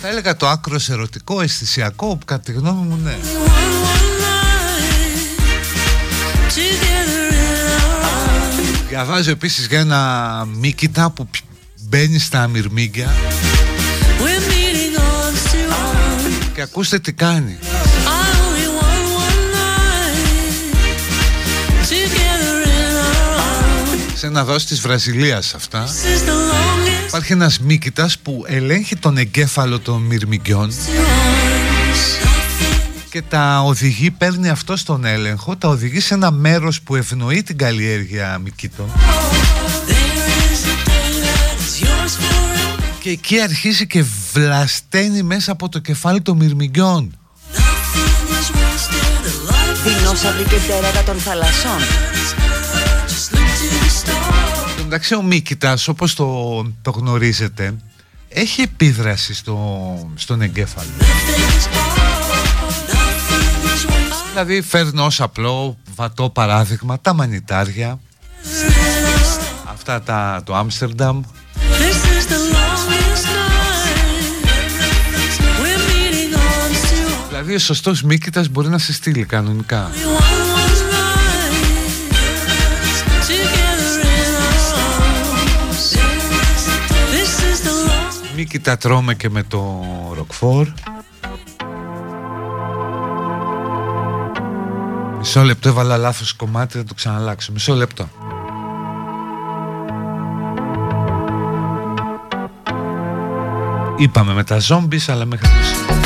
Θα 0.00 0.08
έλεγα 0.08 0.36
το 0.36 0.48
άκρος 0.48 0.88
ερωτικό, 0.88 1.40
αισθησιακό 1.40 2.06
που 2.16 2.24
κατά 2.24 2.40
τη 2.42 2.52
γνώμη 2.52 2.86
μου 2.86 3.00
ναι. 3.02 3.16
One, 3.22 3.46
one 3.92 4.10
night 4.24 5.36
together 6.54 7.32
in 7.32 7.70
our 7.80 8.04
arms. 8.04 8.88
Διαβάζω 8.88 9.30
επίσης 9.30 9.66
για 9.66 9.78
ένα 9.78 10.46
μίκητα 10.58 11.10
που 11.10 11.26
π- 11.26 11.36
μπαίνεις 11.96 12.24
στα 12.24 12.48
μυρμήγκια 12.48 13.14
We're 14.18 14.50
meeting 14.50 14.96
arms 14.98 15.52
to 15.52 15.58
arms. 15.72 16.50
Και 16.54 16.60
ακούστε 16.60 16.98
τι 16.98 17.12
κάνει 17.12 17.58
I 17.62 17.66
only 18.44 18.66
want 18.78 19.04
one 19.26 19.42
night 19.56 20.28
together 21.88 22.56
in 22.64 22.94
our 23.06 23.38
arms. 23.38 24.16
Σε 24.18 24.26
ένα 24.26 24.44
δόση 24.44 24.66
της 24.66 24.80
Βραζιλίας 24.80 25.54
αυτά 25.54 25.86
This 25.86 25.88
is 25.88 26.28
the 26.28 26.32
longest 26.32 27.06
Υπάρχει 27.06 27.32
ένας 27.32 27.60
μίκητας 27.60 28.18
που 28.18 28.44
ελέγχει 28.46 28.96
τον 28.96 29.16
εγκέφαλο 29.16 29.78
των 29.78 30.02
μυρμηγκιών 30.02 30.70
to 30.70 30.74
arms. 30.74 32.24
Nothing 32.24 32.76
και 33.10 33.22
τα 33.22 33.60
οδηγεί, 33.60 34.10
παίρνει 34.10 34.48
αυτό 34.48 34.76
στον 34.76 35.04
έλεγχο, 35.04 35.56
τα 35.56 35.68
οδηγεί 35.68 36.00
σε 36.00 36.14
ένα 36.14 36.30
μέρος 36.30 36.80
που 36.80 36.96
ευνοεί 36.96 37.42
την 37.42 37.58
καλλιέργεια 37.58 38.38
μυκήτων 38.44 38.86
και 43.06 43.12
εκεί 43.12 43.40
αρχίζει 43.40 43.86
και 43.86 44.04
βλασταίνει 44.32 45.22
μέσα 45.22 45.52
από 45.52 45.68
το 45.68 45.78
κεφάλι 45.78 46.22
των 46.22 46.36
μυρμηγκιών. 46.36 47.18
Nothing 47.52 47.58
is 47.58 48.50
wasted. 48.56 49.24
The 49.24 49.50
life 49.50 49.86
is 49.86 49.98
Δεινόσαυροι 49.98 50.44
και 50.44 50.56
τέρατα 50.68 51.02
των 51.02 51.16
θαλασσών. 51.16 51.78
just 53.06 53.32
look 53.32 53.38
to 53.38 53.68
the 53.72 54.10
stars. 54.10 54.70
Εν 54.70 54.76
τω 54.76 54.82
μεταξύ 54.82 55.14
ο 55.14 55.22
μύκητας 55.22 55.88
όπως 55.88 56.14
το, 56.14 56.62
το 56.82 56.90
γνωρίζετε 56.90 57.74
έχει 58.28 58.60
επίδραση 58.60 59.34
στο, 59.34 60.10
στον 60.14 60.40
εγκέφαλο. 60.40 60.88
Nothing 60.98 61.04
is 61.04 61.66
all. 61.66 62.26
Nothing 62.92 63.66
is 63.66 63.90
wasted. 63.90 64.28
Δηλαδή 64.28 64.62
φέρνω 64.62 65.04
ως 65.04 65.20
απλό 65.20 65.78
βατό 65.94 66.30
παράδειγμα 66.30 67.00
τα 67.00 67.12
μανιτάρια 67.12 68.00
αυτά 69.64 70.02
τα, 70.02 70.42
το 70.44 70.54
Άμστερνταμ 70.54 71.22
Δηλαδή 77.46 77.64
ο 77.64 77.66
σωστός 77.66 78.02
μύκητας 78.02 78.48
μπορεί 78.48 78.68
να 78.68 78.78
σε 78.78 78.92
στείλει 78.92 79.24
κανονικά 79.24 79.90
We 79.92 79.98
want 79.98 80.40
one 80.62 80.82
night 80.92 82.06
together 83.28 83.92
in 84.20 84.32
our 84.46 84.62
arms. 84.90 85.82
This 87.14 87.32
is 87.50 87.58
the 87.66 87.74
longest. 87.88 88.36
Μύκητα 88.36 88.76
τρώμε 88.76 89.14
και 89.14 89.30
με 89.30 89.42
το 89.42 89.84
ροκφόρ 90.14 90.68
Μισό 95.18 95.42
λεπτό 95.42 95.68
έβαλα 95.68 95.96
λάθος 95.96 96.32
κομμάτι, 96.32 96.78
θα 96.78 96.84
το 96.84 96.94
ξαναλλάξω 96.94 97.52
Μισό 97.52 97.74
λεπτό 97.74 98.08
Είπαμε 103.96 104.32
με 104.32 104.44
τα 104.44 104.58
ζόμπις 104.58 105.08
αλλά 105.08 105.24
μέχρι 105.24 105.48
τώρα 105.48 105.96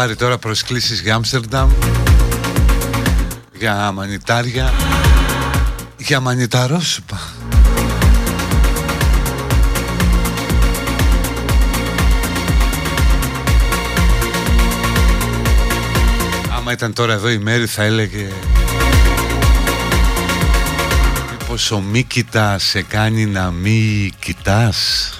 πάρει 0.00 0.16
τώρα 0.16 0.38
προσκλήσεις 0.38 1.00
για 1.00 1.14
Άμστερνταμ 1.14 1.70
Για 3.58 3.92
μανιτάρια 3.92 4.72
Για 5.96 6.20
μανιταρόσουπα. 6.20 7.20
Άμα 16.56 16.72
ήταν 16.72 16.92
τώρα 16.92 17.12
εδώ 17.12 17.30
η 17.30 17.38
Μέρη 17.38 17.66
θα 17.66 17.82
έλεγε 17.82 18.28
Μήπως 21.30 21.70
ο 21.70 21.80
μη 21.80 22.02
κοιτά 22.02 22.58
σε 22.58 22.82
κάνει 22.82 23.26
να 23.26 23.50
μη 23.50 24.10
κοιτάς 24.18 25.10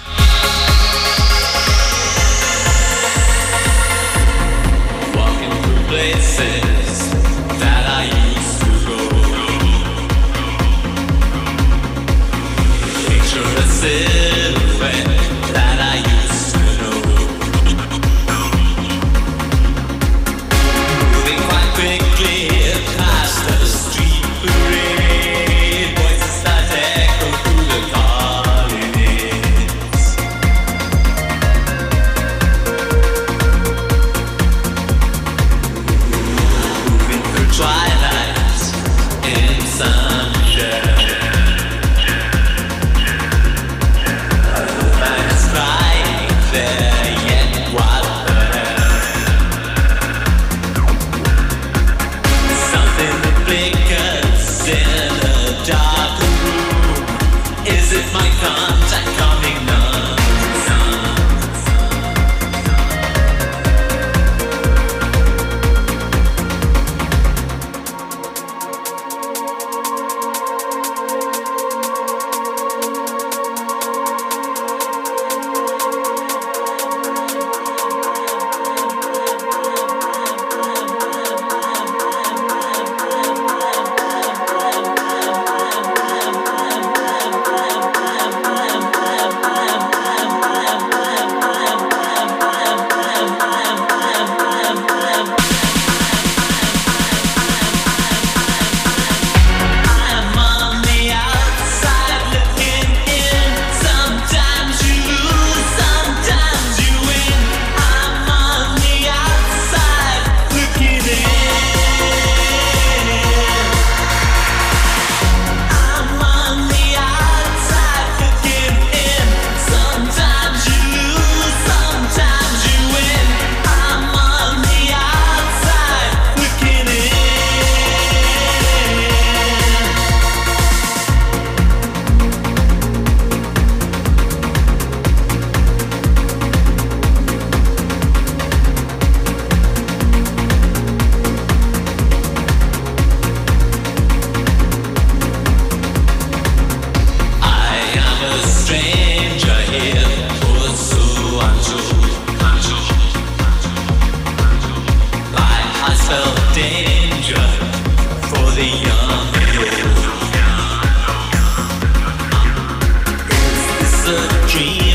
a 164.13 164.47
dream 164.47 164.90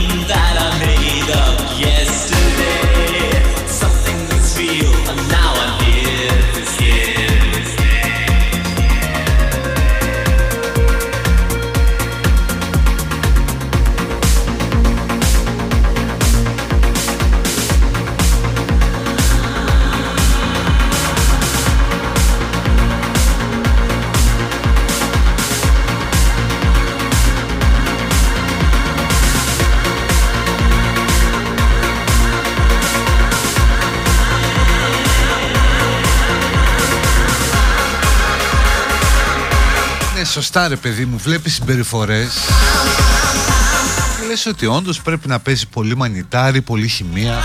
σωστά 40.43 40.69
ρε 40.69 40.77
παιδί 40.77 41.05
μου 41.05 41.19
Βλέπεις 41.19 41.55
συμπεριφορές. 41.55 42.35
Και 44.21 44.27
λες 44.27 44.47
ότι 44.47 44.67
όντως 44.67 45.03
πρέπει 45.03 45.29
να 45.29 45.39
παίζει 45.39 45.67
πολύ 45.67 45.97
μανιτάρι 45.97 46.63
Πολύ 46.63 46.89
χημεία. 46.89 47.43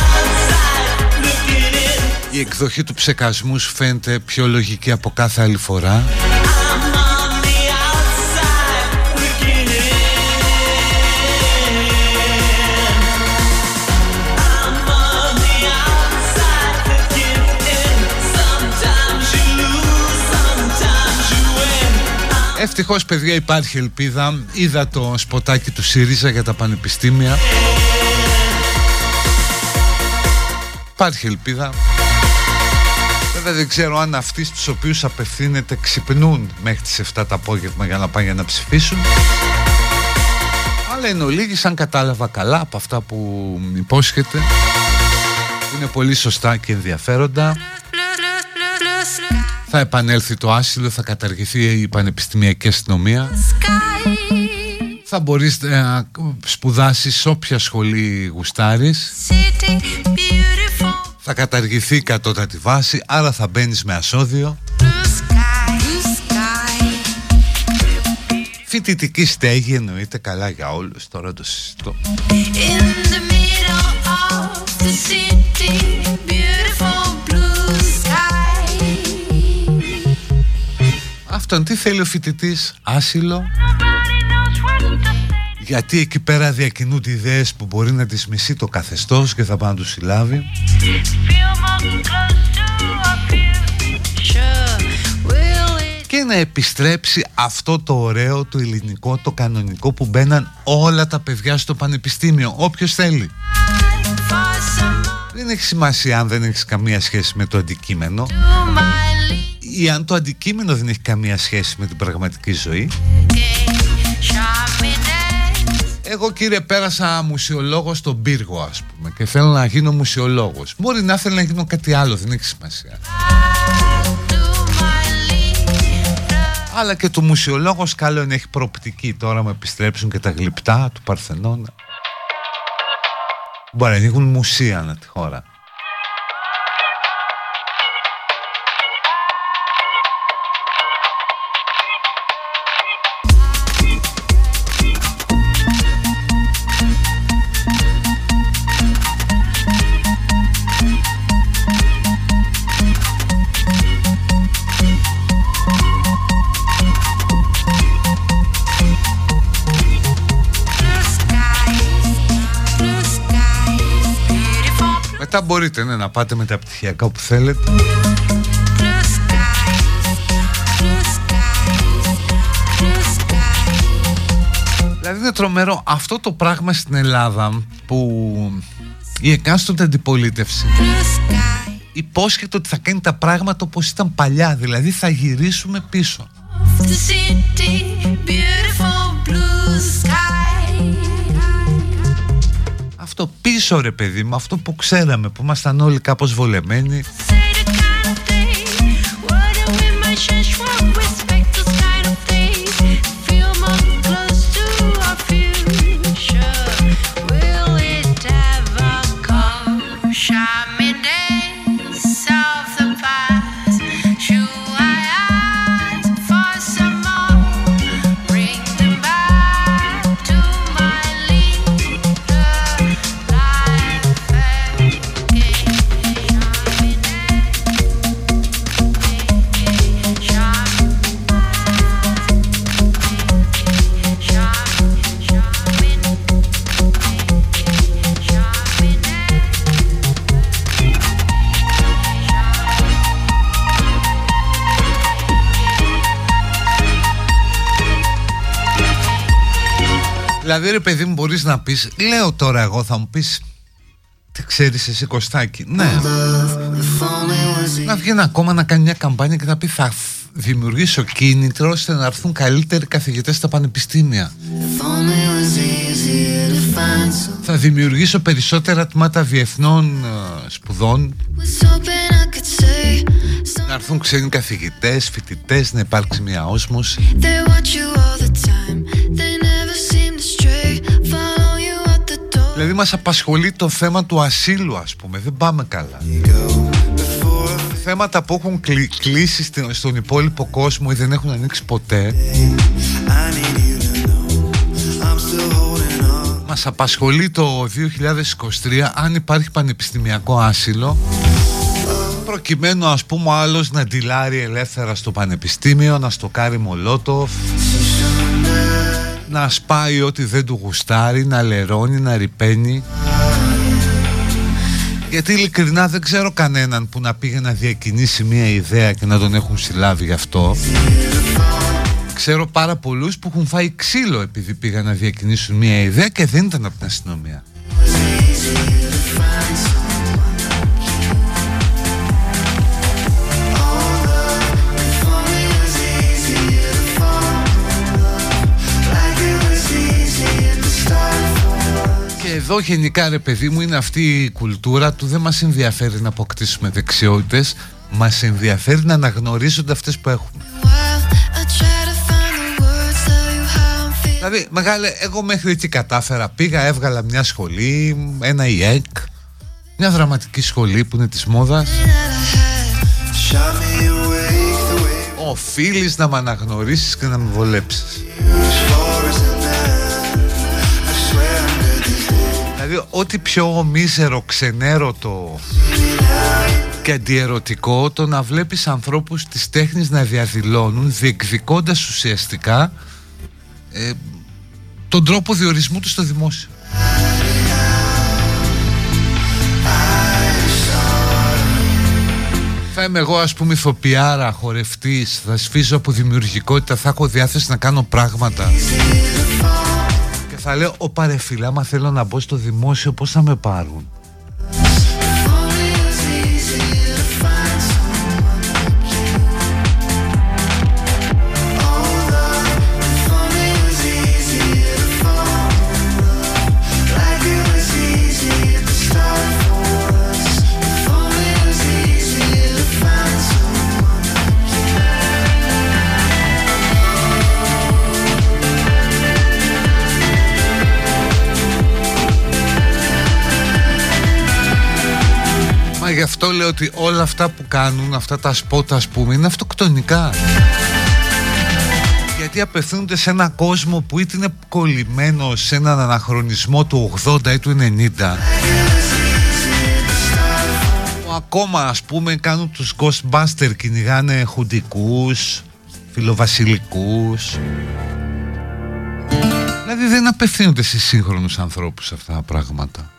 Η 2.31 2.39
εκδοχή 2.39 2.83
του 2.83 2.93
ψεκασμού 2.93 3.59
σου 3.59 3.75
φαίνεται 3.75 4.19
πιο 4.19 4.47
λογική 4.47 4.91
από 4.91 5.11
κάθε 5.15 5.41
άλλη 5.41 5.57
φορά 5.57 6.03
win. 22.71 22.77
Ευτυχώς 22.77 23.05
παιδιά 23.05 23.33
υπάρχει 23.33 23.77
ελπίδα. 23.77 24.43
Είδα 24.51 24.87
το 24.87 25.13
σποτάκι 25.17 25.71
του 25.71 25.83
ΣΥΡΙΖΑ 25.83 26.29
για 26.29 26.43
τα 26.43 26.53
πανεπιστήμια. 26.53 27.37
Υπάρχει 30.93 31.27
ελπίδα. 31.27 31.69
Βέβαια 33.33 33.53
δεν 33.53 33.67
ξέρω 33.67 33.97
αν 33.97 34.15
αυτοί 34.15 34.43
στους 34.43 34.67
οποίους 34.67 35.03
απευθύνεται 35.03 35.77
ξυπνούν 35.81 36.49
μέχρι 36.63 36.81
τις 36.81 36.99
7 36.99 37.25
το 37.27 37.35
απόγευμα 37.35 37.85
για 37.85 37.97
να 37.97 38.07
πάνε 38.07 38.25
για 38.25 38.33
να 38.33 38.45
ψηφίσουν. 38.45 38.97
Αλλά 40.93 41.07
εν 41.07 41.21
ολίγη 41.21 41.55
σαν 41.55 41.75
κατάλαβα 41.75 42.27
καλά 42.27 42.59
από 42.59 42.77
αυτά 42.77 43.01
που 43.01 43.59
υπόσχεται. 43.75 44.37
Είναι 45.77 45.85
πολύ 45.85 46.15
σωστά 46.15 46.57
και 46.57 46.73
ενδιαφέροντα 46.73 47.57
Θα 49.73 49.79
επανέλθει 49.79 50.35
το 50.35 50.51
άσυλο, 50.51 50.89
θα 50.89 51.03
καταργηθεί 51.03 51.63
η 51.63 51.87
πανεπιστημιακή 51.87 52.67
αστυνομία 52.67 53.29
Θα 55.05 55.19
μπορείς 55.19 55.61
να 55.61 56.07
σπουδάσεις 56.45 57.15
σε 57.15 57.29
όποια 57.29 57.59
σχολή 57.59 58.31
γουστάρεις 58.33 59.13
θα 61.23 61.33
καταργηθεί 61.33 61.95
η 61.95 62.01
κατώτατη 62.01 62.57
βάση, 62.57 63.03
άρα 63.07 63.31
θα 63.31 63.47
μπαίνεις 63.47 63.83
με 63.83 63.93
ασώδιο. 63.93 64.57
Blue 64.79 64.83
sky, 64.83 65.81
blue 65.81 66.05
sky. 66.17 66.83
Φοιτητική 68.65 69.25
στέγη 69.25 69.73
εννοείται 69.73 70.17
καλά 70.17 70.49
για 70.49 70.73
όλους, 70.73 71.07
τώρα 71.07 71.33
το 71.33 71.43
συζητώ. 71.43 71.95
In 72.29 72.83
the 73.13 73.21
middle 73.31 73.87
of 74.29 74.83
the 74.83 74.91
city, 75.07 75.40
Αυτόν 81.53 81.65
τι 81.65 81.75
θέλει 81.75 82.01
ο 82.01 82.05
φοιτητής, 82.05 82.73
άσυλο; 82.83 83.43
Γιατί 85.59 85.99
εκεί 85.99 86.19
πέρα 86.19 86.51
διακινούνται 86.51 87.11
ιδέες 87.11 87.53
που 87.53 87.65
μπορεί 87.65 87.91
να 87.91 88.05
τις 88.05 88.27
μισεί 88.27 88.55
το 88.55 88.67
καθεστώς 88.67 89.35
και 89.35 89.43
θα 89.43 89.57
πάει 89.57 89.69
να 89.69 89.75
τους 89.75 89.89
συλλάβει; 89.89 90.43
Sure, 94.33 94.81
will 95.27 95.79
it? 95.79 96.05
Και 96.07 96.23
να 96.23 96.35
επιστρέψει 96.35 97.25
αυτό 97.33 97.79
το 97.79 97.93
ωραίο, 97.93 98.45
το 98.45 98.57
ελληνικό, 98.57 99.17
το 99.17 99.31
κανονικό 99.31 99.93
που 99.93 100.05
μπαίναν 100.05 100.51
όλα 100.63 101.07
τα 101.07 101.19
παιδιά 101.19 101.57
στο 101.57 101.75
πανεπιστήμιο, 101.75 102.53
όποιος 102.57 102.93
θέλει. 102.93 103.29
For 104.29 104.79
some 104.79 105.05
more 105.05 105.33
Δεν 105.33 105.49
έχει 105.49 105.61
σημασία 105.61 106.19
αν 106.19 106.27
δεν 106.27 106.43
έχεις 106.43 106.65
καμία 106.65 106.99
σχέση 106.99 107.33
με 107.35 107.45
το 107.45 107.57
αντικείμενο 107.57 108.25
to 108.25 108.33
my 108.33 108.79
league. 108.79 108.90
Ή 109.77 109.89
αν 109.89 110.05
το 110.05 110.15
αντικείμενο 110.15 110.75
δεν 110.75 110.87
έχει 110.87 110.99
καμία 110.99 111.37
σχέση 111.37 111.75
με 111.79 111.85
την 111.85 111.97
πραγματική 111.97 112.51
ζωή. 112.51 112.89
Charming 114.21 115.01
Εγώ 116.03 116.31
κύριε 116.31 116.61
πέρασα 116.61 117.21
μουσιολόγος 117.21 117.97
στον 117.97 118.21
πύργο 118.21 118.61
ας 118.61 118.83
πούμε 118.83 119.13
και 119.17 119.25
θέλω 119.25 119.47
να 119.47 119.65
γίνω 119.65 119.91
μουσιολόγος. 119.91 120.73
Μπορεί 120.77 121.01
να 121.01 121.17
θέλω 121.17 121.35
να 121.35 121.41
γίνω 121.41 121.65
κάτι 121.65 121.93
άλλο, 121.93 122.15
δεν 122.15 122.31
έχει 122.31 122.43
σημασία. 122.43 122.99
to 124.27 124.35
my 124.79 125.31
league. 125.31 126.73
Αλλά 126.75 126.95
και 126.95 127.09
το 127.09 127.21
μουσιολόγος 127.21 127.95
καλό 127.95 128.21
είναι 128.21 128.33
έχει 128.33 128.49
προοπτική 128.49 129.13
τώρα 129.13 129.43
με 129.43 129.51
επιστρέψουν 129.51 130.09
και 130.09 130.19
τα 130.19 130.31
γλυπτά 130.31 130.89
του 130.93 131.01
Παρθενώνα. 131.01 131.69
Μπορεί 133.73 133.91
να 133.91 133.97
ανοίγουν 133.97 134.23
μουσεία 134.23 134.79
ανά 134.79 134.95
τη 134.95 135.07
χώρα. 135.07 135.43
Beautiful 165.41 165.49
Μετά 165.49 165.53
μπορείτε 165.53 165.83
ναι, 165.83 165.95
να 165.95 166.09
πάτε 166.09 166.35
με 166.35 166.45
τα 166.45 166.57
πτυχιακά 166.57 167.09
που 167.09 167.19
θέλετε. 167.19 167.71
blue 167.71 169.03
skies, 169.03 170.07
blue 170.79 171.03
skies, 171.03 172.07
blue 172.79 173.03
skies. 173.17 173.85
Δηλαδή 174.99 175.19
είναι 175.19 175.31
τρομερό 175.31 175.83
αυτό 175.85 176.19
το 176.19 176.31
πράγμα 176.31 176.73
στην 176.73 176.95
Ελλάδα 176.95 177.63
που 177.85 178.61
η 179.21 179.31
εκάστοτε 179.31 179.83
αντιπολίτευση 179.83 180.65
Blue 180.77 181.31
sky, 181.31 181.71
υπόσχεται 181.93 182.57
ότι 182.57 182.69
θα 182.69 182.77
κάνει 182.77 183.01
τα 183.01 183.13
πράγματα 183.13 183.65
όπως 183.65 183.89
ήταν 183.89 184.15
παλιά, 184.15 184.55
δηλαδή 184.55 184.91
θα 184.91 185.09
γυρίσουμε 185.09 185.83
πίσω. 185.89 186.27
the 186.77 186.85
city, 186.85 188.01
πίσω 193.41 193.81
ρε 193.81 193.91
παιδί 193.91 194.23
μου, 194.23 194.35
αυτό 194.35 194.57
που 194.57 194.75
ξέραμε, 194.75 195.29
που 195.29 195.43
ήμασταν 195.43 195.79
όλοι 195.79 195.99
κάπως 195.99 196.33
βολεμένοι 196.33 197.03
Δηλαδή 250.53 250.71
ρε 250.71 250.79
παιδί 250.79 251.05
μου 251.05 251.13
μπορείς 251.13 251.43
να 251.43 251.59
πεις, 251.59 251.89
λέω 252.09 252.31
τώρα 252.33 252.61
εγώ 252.61 252.83
θα 252.83 252.97
μου 252.97 253.07
πεις 253.11 253.41
τι 254.31 254.43
ξέρεις 254.43 254.87
εσύ 254.87 255.05
Κωστάκη 255.05 255.63
Ναι 255.67 255.83
Να 257.85 257.95
βγει 257.95 258.09
ένα 258.09 258.27
κόμμα 258.27 258.53
να 258.53 258.63
κάνει 258.63 258.83
μια 258.83 258.93
καμπάνια 258.93 259.35
και 259.35 259.45
θα 259.45 259.57
πει 259.57 259.67
θα 259.67 259.91
φ- 259.91 259.95
δημιουργήσω 260.33 261.03
κίνητρο 261.03 261.69
ώστε 261.69 261.93
να 261.93 262.05
έρθουν 262.05 262.33
καλύτεροι 262.33 262.85
καθηγητές 262.85 263.35
στα 263.35 263.47
πανεπιστήμια 263.47 264.31
Θα 267.41 267.55
δημιουργήσω 267.57 268.19
περισσότερα 268.19 268.87
τμήματα 268.87 269.23
διεθνών 269.23 270.03
ε, 270.03 270.49
σπουδών 270.49 271.15
Να 273.67 273.73
έρθουν 273.73 273.99
ξένοι 273.99 274.29
καθηγητές, 274.29 275.09
φοιτητές, 275.09 275.73
να 275.73 275.79
υπάρξει 275.79 276.21
μια 276.21 276.45
όσμωση 276.45 277.11
Δηλαδή 282.53 282.73
μας 282.73 282.93
απασχολεί 282.93 283.51
το 283.51 283.69
θέμα 283.69 284.05
του 284.05 284.21
ασύλου 284.21 284.77
ας 284.77 284.95
πούμε. 284.95 285.19
Δεν 285.19 285.33
πάμε 285.37 285.65
καλά. 285.67 285.97
Θέματα 287.83 288.23
που 288.23 288.33
έχουν 288.43 288.59
κλει- 288.59 288.97
κλείσει 288.99 289.43
στην- 289.43 289.73
στον 289.73 289.95
υπόλοιπο 289.95 290.45
κόσμο 290.51 290.87
ή 290.91 290.93
δεν 290.95 291.11
έχουν 291.11 291.29
ανοίξει 291.29 291.63
ποτέ. 291.65 292.15
Μας 296.47 296.65
απασχολεί 296.65 297.29
το 297.29 297.67
2023 297.67 298.91
αν 298.95 299.15
υπάρχει 299.15 299.51
πανεπιστημιακό 299.51 300.39
άσυλο 300.39 300.97
προκειμένου 302.25 302.85
ας 302.85 303.05
πούμε 303.05 303.29
ο 303.29 303.31
άλλος 303.33 303.71
να 303.71 303.83
ντυλάρει 303.83 304.37
ελεύθερα 304.39 304.95
στο 304.95 305.11
πανεπιστήμιο 305.11 305.97
να 305.99 306.09
στοκάρει 306.09 306.57
μολότοφ 306.57 307.31
να 309.31 309.49
σπάει 309.49 310.01
ό,τι 310.01 310.23
δεν 310.23 310.45
του 310.45 310.59
γουστάρει 310.63 311.25
να 311.25 311.41
λερώνει, 311.41 311.99
να 311.99 312.17
ρηπαίνει 312.17 312.83
γιατί 315.09 315.33
ειλικρινά 315.33 315.87
δεν 315.87 316.01
ξέρω 316.01 316.31
κανέναν 316.31 316.89
που 316.89 316.99
να 316.99 317.13
πήγε 317.13 317.39
να 317.39 317.51
διακινήσει 317.51 318.23
μια 318.23 318.47
ιδέα 318.47 318.93
και 318.93 319.05
να 319.05 319.19
τον 319.19 319.35
έχουν 319.35 319.57
συλλάβει 319.57 320.05
γι' 320.05 320.11
αυτό 320.11 320.55
Ξέρω 322.13 322.47
πάρα 322.47 322.75
πολλούς 322.75 323.17
που 323.17 323.31
έχουν 323.33 323.47
φάει 323.47 323.73
ξύλο 323.75 324.21
επειδή 324.21 324.53
πήγαν 324.53 324.85
να 324.85 324.91
διακινήσουν 324.91 325.55
μια 325.55 325.81
ιδέα 325.81 326.07
και 326.07 326.25
δεν 326.25 326.45
ήταν 326.45 326.65
από 326.65 326.77
την 326.77 326.85
αστυνομία. 326.85 327.43
εδώ 342.41 342.59
γενικά 342.59 343.09
ρε 343.09 343.19
παιδί 343.19 343.49
μου 343.49 343.61
είναι 343.61 343.75
αυτή 343.75 344.23
η 344.23 344.31
κουλτούρα 344.31 344.93
του 344.93 345.05
δεν 345.05 345.21
μας 345.21 345.41
ενδιαφέρει 345.41 346.01
να 346.01 346.07
αποκτήσουμε 346.07 346.69
δεξιότητες 346.69 347.55
μας 347.91 348.23
ενδιαφέρει 348.23 348.81
να 348.83 348.93
αναγνωρίζονται 348.93 349.71
αυτές 349.71 349.97
που 349.97 350.09
έχουμε 350.09 350.43
Δηλαδή, 354.17 354.47
μεγάλε, 354.49 354.87
εγώ 354.99 355.21
μέχρι 355.21 355.51
εκεί 355.51 355.67
κατάφερα. 355.67 356.29
Πήγα, 356.29 356.65
έβγαλα 356.65 357.03
μια 357.03 357.23
σχολή, 357.23 357.97
ένα 358.19 358.47
ΙΕΚ, 358.47 358.85
μια 359.77 359.89
δραματική 359.89 360.41
σχολή 360.41 360.83
που 360.85 360.95
είναι 360.95 361.07
της 361.07 361.25
μόδας. 361.25 361.69
Οφείλεις 365.29 365.97
να 365.97 366.07
με 366.07 366.17
αναγνωρίσεις 366.17 366.97
και 366.97 367.05
να 367.05 367.17
με 367.17 367.29
βολέψεις. 367.33 368.03
Δηλαδή, 372.71 372.87
ό,τι 372.89 373.17
πιο 373.17 373.63
μίζερο 373.63 374.21
ξενέρωτο 374.21 375.39
και 376.81 376.91
αντιερωτικό 376.91 377.91
το 377.91 378.07
να 378.07 378.21
βλέπεις 378.21 378.67
ανθρώπους 378.67 379.25
της 379.25 379.49
τέχνης 379.49 379.89
να 379.89 380.03
διαδηλώνουν 380.03 380.93
διεκδικώντας 380.99 381.87
ουσιαστικά 381.89 382.73
ε, 383.71 383.91
τον 384.87 385.05
τρόπο 385.05 385.33
διορισμού 385.33 385.79
τους 385.79 385.91
στο 385.91 386.03
δημόσιο. 386.03 386.49
Θα 392.73 392.83
είμαι 392.83 392.99
εγώ 392.99 393.17
ας 393.17 393.33
πούμε 393.33 393.53
ηθοποιάρα, 393.53 394.31
χορευτής, 394.31 395.21
θα 395.25 395.37
σφίζω 395.37 395.75
από 395.75 395.91
δημιουργικότητα, 395.91 396.75
θα 396.75 396.89
έχω 396.89 397.07
διάθεση 397.07 397.45
να 397.49 397.57
κάνω 397.57 397.83
πράγματα 397.83 398.51
θα 400.41 400.55
λέω, 400.55 400.73
ο 400.77 400.89
παρεφίλα, 400.89 401.47
άμα 401.47 401.63
θέλω 401.63 401.91
να 401.91 402.03
μπω 402.03 402.19
στο 402.19 402.35
δημόσιο, 402.35 402.91
πώς 402.91 403.11
θα 403.11 403.21
με 403.21 403.35
πάρουν; 403.35 403.89
Γι' 436.01 436.07
αυτό 436.07 436.31
λέω 436.31 436.47
ότι 436.47 436.71
όλα 436.73 437.01
αυτά 437.01 437.29
που 437.29 437.45
κάνουν, 437.47 437.93
αυτά 437.93 438.19
τα 438.19 438.33
σπότα 438.33 438.75
ας 438.75 438.87
πούμε, 438.87 439.13
είναι 439.13 439.25
αυτοκτονικά. 439.25 440.09
Γιατί 442.17 442.41
απευθύνονται 442.41 442.95
σε 442.95 443.09
ένα 443.09 443.29
κόσμο 443.29 443.81
που 443.81 443.99
είτε 443.99 444.17
είναι 444.17 444.27
κολλημένο 444.49 445.35
σε 445.35 445.55
έναν 445.55 445.79
αναχρονισμό 445.79 446.65
του 446.65 446.93
80 447.03 447.33
ή 447.33 447.39
του 447.39 447.55
90 447.59 448.17
που 451.05 451.11
ακόμα 451.13 451.61
ας 451.61 451.81
πούμε 451.81 452.15
κάνουν 452.15 452.51
τους 452.51 452.75
Ghostbusters 452.77 453.55
κυνηγάνε 453.57 454.23
χουντικούς, 454.23 455.41
φιλοβασιλικούς 455.91 457.37
Δηλαδή 459.63 459.87
δεν 459.87 460.07
απευθύνονται 460.07 460.61
σε 460.61 460.79
σύγχρονους 460.79 461.39
ανθρώπους 461.39 461.91
αυτά 461.91 462.13
τα 462.13 462.21
πράγματα. 462.21 462.91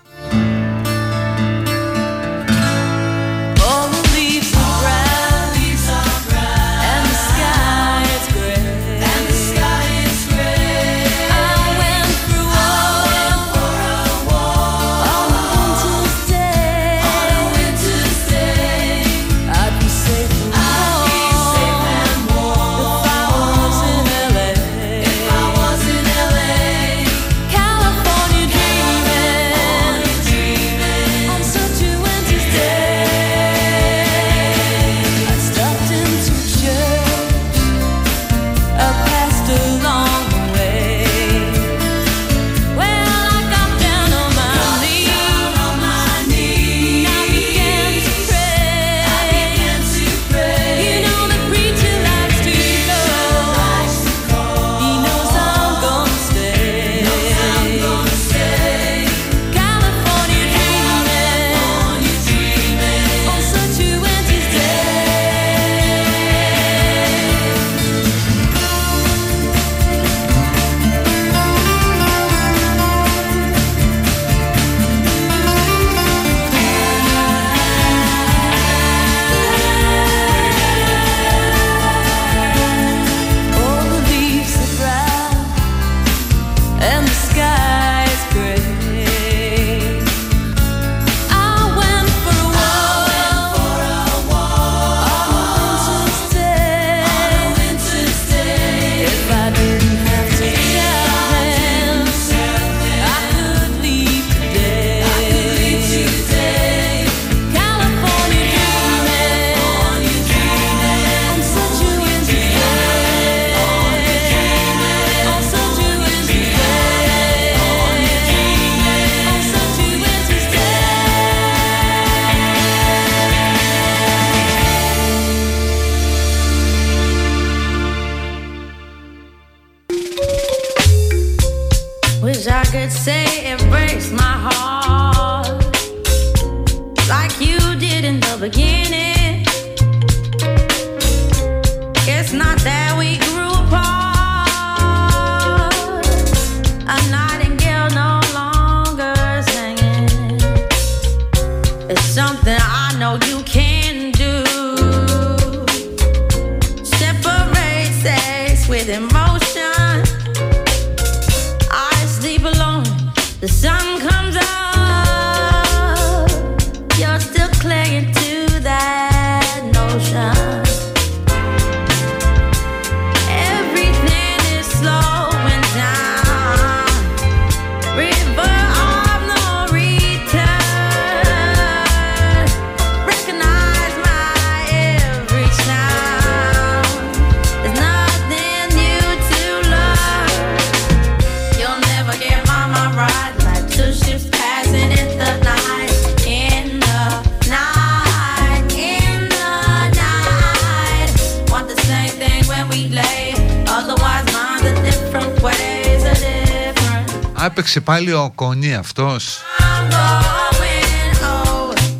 Έπαιξε 207.77 207.81
πάλι 207.81 208.12
ο 208.12 208.32
Κονί 208.35 208.74
αυτός. 208.74 209.40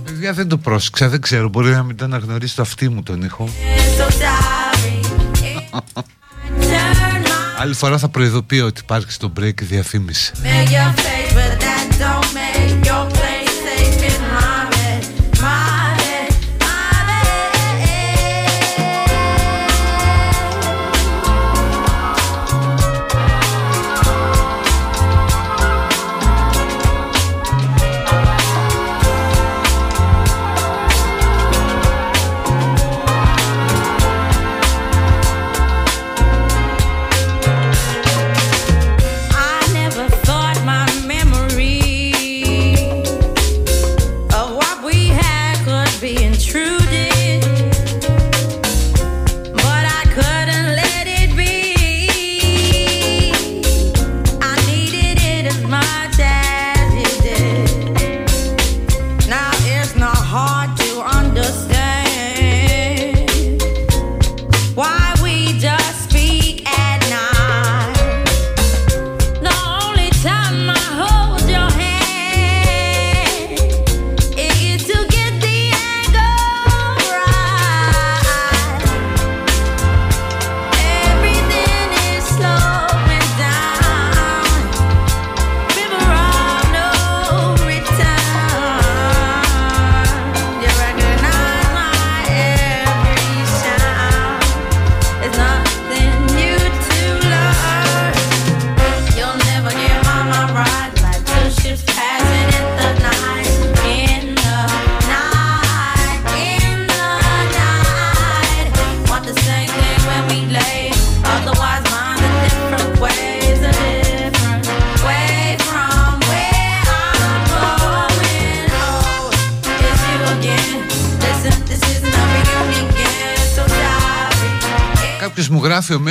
Παιδιά 0.05 0.33
δεν 0.33 0.49
το 0.49 0.57
πρόσεξα, 0.59 1.09
δεν 1.09 1.21
ξέρω, 1.21 1.49
μπορεί 1.49 1.71
να 1.71 1.83
μην 1.83 1.97
το 1.97 2.05
αναγνωρίσει 2.05 2.57
το 2.57 2.63
αυτί 2.63 2.89
μου 2.89 3.03
τον 3.03 3.23
ήχο. 3.23 3.49
Άλλη 7.59 7.75
φορά 7.75 7.99
θα 7.99 8.09
προειδοποιώ 8.09 8.67
ότι 8.67 8.81
υπάρχει 8.81 9.13
στο 9.13 9.33
break 9.41 9.63
διαφήμιση. 9.63 10.33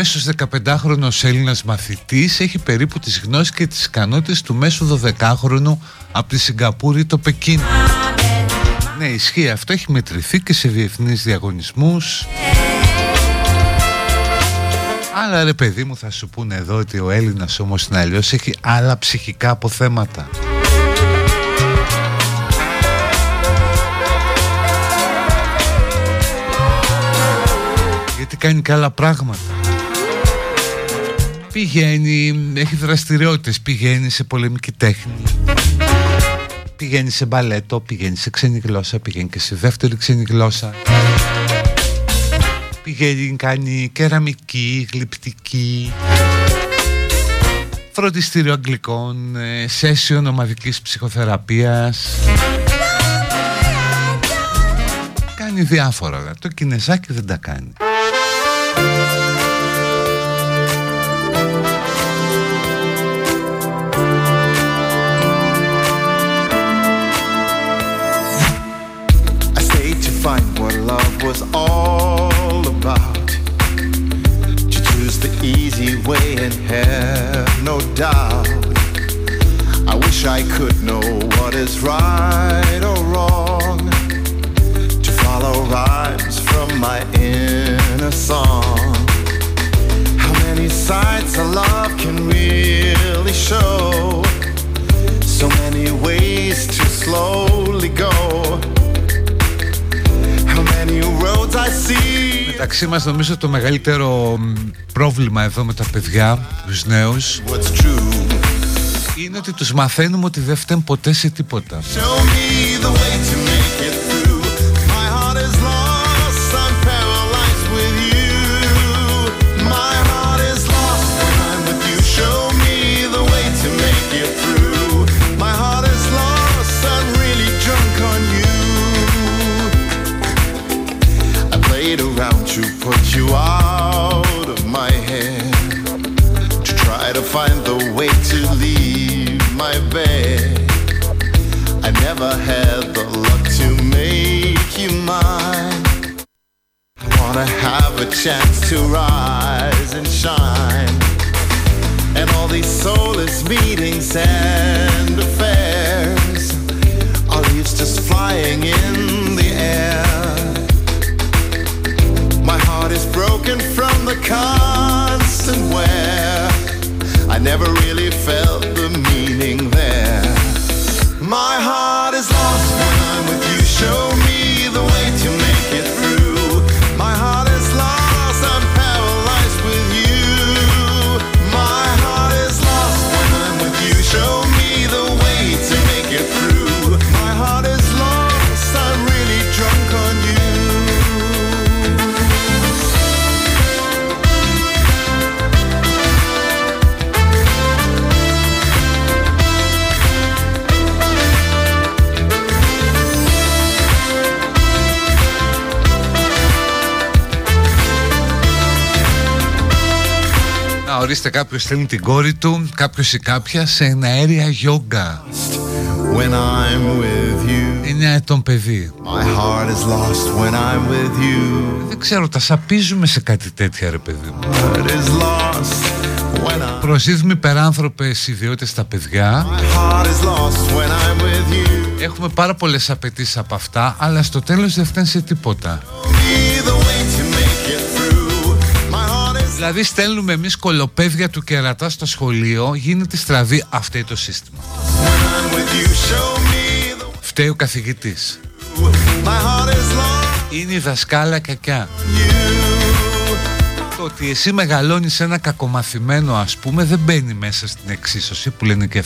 Μέσος 0.01 0.29
15χρονος 0.37 1.23
Έλληνας 1.23 1.63
μαθητής 1.63 2.39
έχει 2.39 2.57
περίπου 2.57 2.99
τις 2.99 3.21
γνώσεις 3.25 3.51
και 3.51 3.67
τις 3.67 3.85
ικανότητες 3.85 4.41
του 4.41 4.53
μέσου 4.55 4.99
12χρονου 5.03 5.77
από 6.11 6.29
τη 6.29 6.37
Σιγκαπούρη 6.37 6.99
ή 6.99 7.05
το 7.05 7.17
Πεκίνο. 7.17 7.63
Ναι, 8.97 9.05
ισχύει 9.07 9.49
αυτό, 9.49 9.73
έχει 9.73 9.91
μετρηθεί 9.91 10.41
και 10.41 10.53
σε 10.53 10.67
διεθνείς 10.67 11.23
διαγωνισμούς. 11.23 12.27
Αλλά 15.23 15.43
ρε 15.43 15.53
παιδί 15.53 15.83
μου 15.83 15.97
θα 15.97 16.09
σου 16.09 16.29
πούνε 16.29 16.55
εδώ 16.55 16.75
ότι 16.75 16.99
ο 16.99 17.09
Έλληνας 17.09 17.59
όμως 17.59 17.85
είναι 17.85 17.99
αλλιώς 17.99 18.33
έχει 18.33 18.53
άλλα 18.61 18.97
ψυχικά 18.97 19.49
αποθέματα. 19.49 20.29
Γιατί 28.17 28.37
κάνει 28.37 28.61
και 28.61 28.71
άλλα 28.71 28.91
πράγματα. 28.91 29.60
Πηγαίνει, 31.51 32.51
έχει 32.55 32.75
δραστηριότητες, 32.75 33.61
πηγαίνει 33.61 34.09
σε 34.09 34.23
πολεμική 34.23 34.71
τέχνη. 34.71 35.13
Πηγαίνει 36.75 37.09
σε 37.09 37.25
μπαλέτο, 37.25 37.79
πηγαίνει 37.79 38.15
σε 38.15 38.29
ξένη 38.29 38.59
γλώσσα, 38.59 38.99
πηγαίνει 38.99 39.29
και 39.29 39.39
σε 39.39 39.55
δεύτερη 39.55 39.95
ξένη 39.95 40.23
γλώσσα. 40.29 40.73
Πηγαίνει, 42.83 43.35
κάνει 43.35 43.89
κεραμική, 43.93 44.87
γλυπτική, 44.93 45.93
φροντιστήριο 47.91 48.53
αγγλικών, 48.53 49.35
ε, 49.35 49.65
session 49.81 50.23
ομαδικής 50.27 50.81
ψυχοθεραπείας. 50.81 52.17
Κάνει 55.35 55.61
διάφορα, 55.61 56.17
αλλά 56.17 56.33
το 56.39 56.47
κινεζάκι 56.47 57.13
δεν 57.13 57.25
τα 57.25 57.37
κάνει. 57.37 57.73
Was 71.23 71.43
all 71.53 72.67
about. 72.67 73.27
To 73.27 74.81
choose 74.81 75.19
the 75.19 75.29
easy 75.43 75.95
way 76.07 76.35
and 76.37 76.53
have 76.69 77.63
no 77.63 77.79
doubt. 77.95 78.47
I 79.87 79.95
wish 79.95 80.25
I 80.25 80.41
could 80.57 80.81
know 80.83 81.01
what 81.37 81.53
is 81.53 81.81
right 81.81 82.81
or 82.83 83.03
wrong. 83.05 83.77
To 85.05 85.11
follow 85.23 85.63
rhymes 85.65 86.39
from 86.39 86.79
my 86.79 86.99
inner 87.13 88.11
song. 88.11 88.95
How 90.17 90.33
many 90.45 90.69
sides 90.69 91.37
of 91.37 91.47
love 91.53 91.95
can 91.99 92.27
really 92.27 93.33
show? 93.33 94.23
So 95.21 95.49
many 95.49 95.91
ways 95.91 96.65
to 96.65 96.85
slowly 96.85 97.89
go. 97.89 98.09
Μεταξύ 102.47 102.87
μας 102.87 103.05
νομίζω 103.05 103.37
το 103.37 103.47
μεγαλύτερο 103.47 104.37
μ, 104.37 104.53
πρόβλημα 104.93 105.43
εδώ 105.43 105.63
με 105.63 105.73
τα 105.73 105.83
παιδιά, 105.91 106.47
τους 106.67 106.85
νέους, 106.85 107.41
What's 107.47 107.81
true? 107.81 108.21
είναι 109.15 109.37
ότι 109.37 109.53
τους 109.53 109.73
μαθαίνουμε 109.73 110.25
ότι 110.25 110.39
δεν 110.39 110.55
φταίνουν 110.55 110.83
ποτέ 110.83 111.13
σε 111.13 111.29
τίποτα. 111.29 111.81
Ορίστε 211.51 211.75
κάποιος 211.75 211.77
θέλει 211.77 211.85
την 211.85 212.01
κόρη 212.01 212.33
του, 212.33 212.69
κάποιος 212.75 213.13
ή 213.13 213.19
κάποια 213.19 213.65
σε 213.65 213.85
ένα 213.85 214.07
αέρια 214.07 214.47
γιόγκα. 214.47 215.23
When 216.15 216.31
I'm 216.31 216.83
with 217.01 217.49
you, 217.49 218.03
9 218.03 218.15
ετών 218.15 218.43
παιδί. 218.43 218.91
my 219.03 219.23
heart 219.37 219.69
is 219.69 219.83
lost 219.85 220.25
when 220.39 220.53
I'm 220.53 220.83
with 220.89 221.17
you. 221.21 221.85
Δεν 221.87 221.99
ξέρω, 221.99 222.27
τα 222.27 222.39
σαπίζουμε 222.39 223.05
σε 223.05 223.19
κάτι 223.19 223.51
τέτοια 223.51 223.89
ρε 223.89 223.97
παιδί 223.97 224.29
μου. 224.29 224.39
Heart 224.53 224.85
is 224.85 225.07
lost 225.21 225.83
when 226.45 226.61
I'm. 226.61 226.81
Προσδίδουμε 226.81 227.33
υπεράνθρωπες 227.33 228.27
ιδιότητες 228.27 228.69
στα 228.69 228.83
παιδιά. 228.83 229.45
My 229.45 229.77
heart 229.77 230.05
is 230.05 230.25
lost 230.25 230.77
when 230.77 230.89
I'm 230.89 231.21
with 231.21 231.53
you. 231.53 232.01
Έχουμε 232.03 232.29
πάρα 232.29 232.55
πολλές 232.55 232.89
απαιτήσεις 232.89 233.37
από 233.37 233.55
αυτά, 233.55 233.95
αλλά 233.99 234.23
στο 234.23 234.41
τέλος 234.41 234.75
δεν 234.75 234.85
φτάνει 234.85 235.07
σε 235.07 235.21
τίποτα. 235.21 235.81
Δηλαδή 239.61 239.83
στέλνουμε 239.83 240.33
εμείς 240.33 240.55
κολοπέδια 240.55 241.29
του 241.29 241.43
κερατά 241.43 241.89
στο 241.89 242.05
σχολείο, 242.05 242.75
γίνεται 242.75 243.17
στραβή 243.17 243.63
αυτό 243.69 243.97
είναι 243.97 244.07
το 244.07 244.15
σύστημα. 244.15 244.59
when 244.63 245.07
I'm 245.07 245.55
with 245.55 245.73
you. 245.73 245.87
Show 245.87 246.37
me 246.37 247.01
the 247.01 247.05
Φταίει 247.21 247.47
ο 247.49 247.55
καθηγητής. 247.55 248.39
My 249.23 249.27
heart 249.27 249.69
is 249.69 249.97
lost 249.97 250.53
Είναι 250.53 250.73
η 250.73 250.77
δασκάλα 250.77 251.39
κακιά. 251.39 251.89
you. 252.17 252.61
Το 253.97 254.03
ότι 254.03 254.29
εσύ 254.29 254.51
μεγαλώνεις 254.51 255.19
ένα 255.19 255.37
κακομαθημένο 255.37 256.35
ας 256.35 256.57
πούμε 256.57 256.83
δεν 256.83 256.99
μπαίνει 256.99 257.33
μέσα 257.33 257.67
στην 257.67 257.89
εξίσωση 257.89 258.49
που 258.49 258.65
λένε 258.65 258.85
και 258.87 258.97
οι 258.97 258.99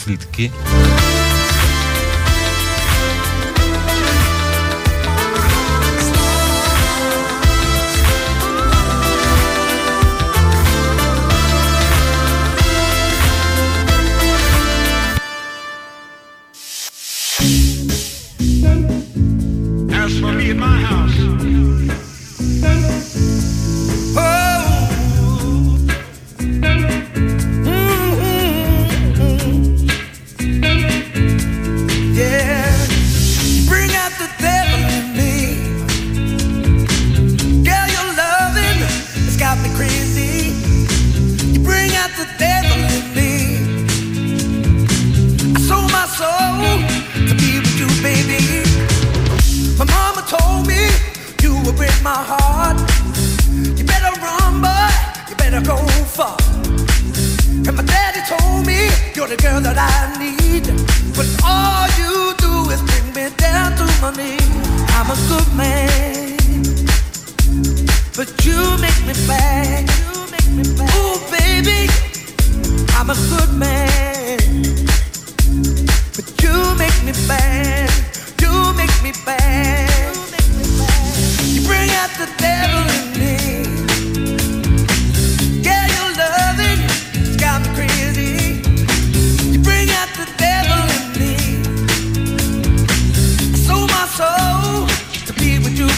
you're 59.27 59.38
the 59.38 59.43
girl 59.43 59.61
that 59.61 59.77
I 59.77 60.18
need. 60.19 60.65
But 61.15 61.27
all 61.43 61.88
you 61.99 62.34
do 62.38 62.69
is 62.72 62.81
bring 62.81 63.07
me 63.14 63.34
down 63.38 63.76
to 63.77 63.85
my 64.02 64.11
knees. 64.11 64.41
I'm 64.97 65.10
a 65.10 65.18
good 65.30 65.49
man, 65.56 66.38
but 68.15 68.30
you 68.45 68.60
make 68.77 68.99
me 69.07 69.14
bad. 69.27 69.89
You 69.99 70.11
make 70.31 70.49
me 70.57 70.64
bad. 70.77 70.89
Ooh, 70.97 71.18
baby, 71.31 71.89
I'm 72.97 73.10
a 73.10 73.18
good 73.31 73.52
man, 73.57 74.38
but 76.15 76.27
you 76.43 76.56
make 76.77 76.97
me 77.03 77.14
bad. 77.27 77.89
You 78.41 78.73
make 78.73 78.95
me 79.02 79.11
bad. 79.26 80.15
You 81.43 81.65
bring 81.65 81.89
out 82.02 82.11
the 82.19 82.30
devil 82.38 82.94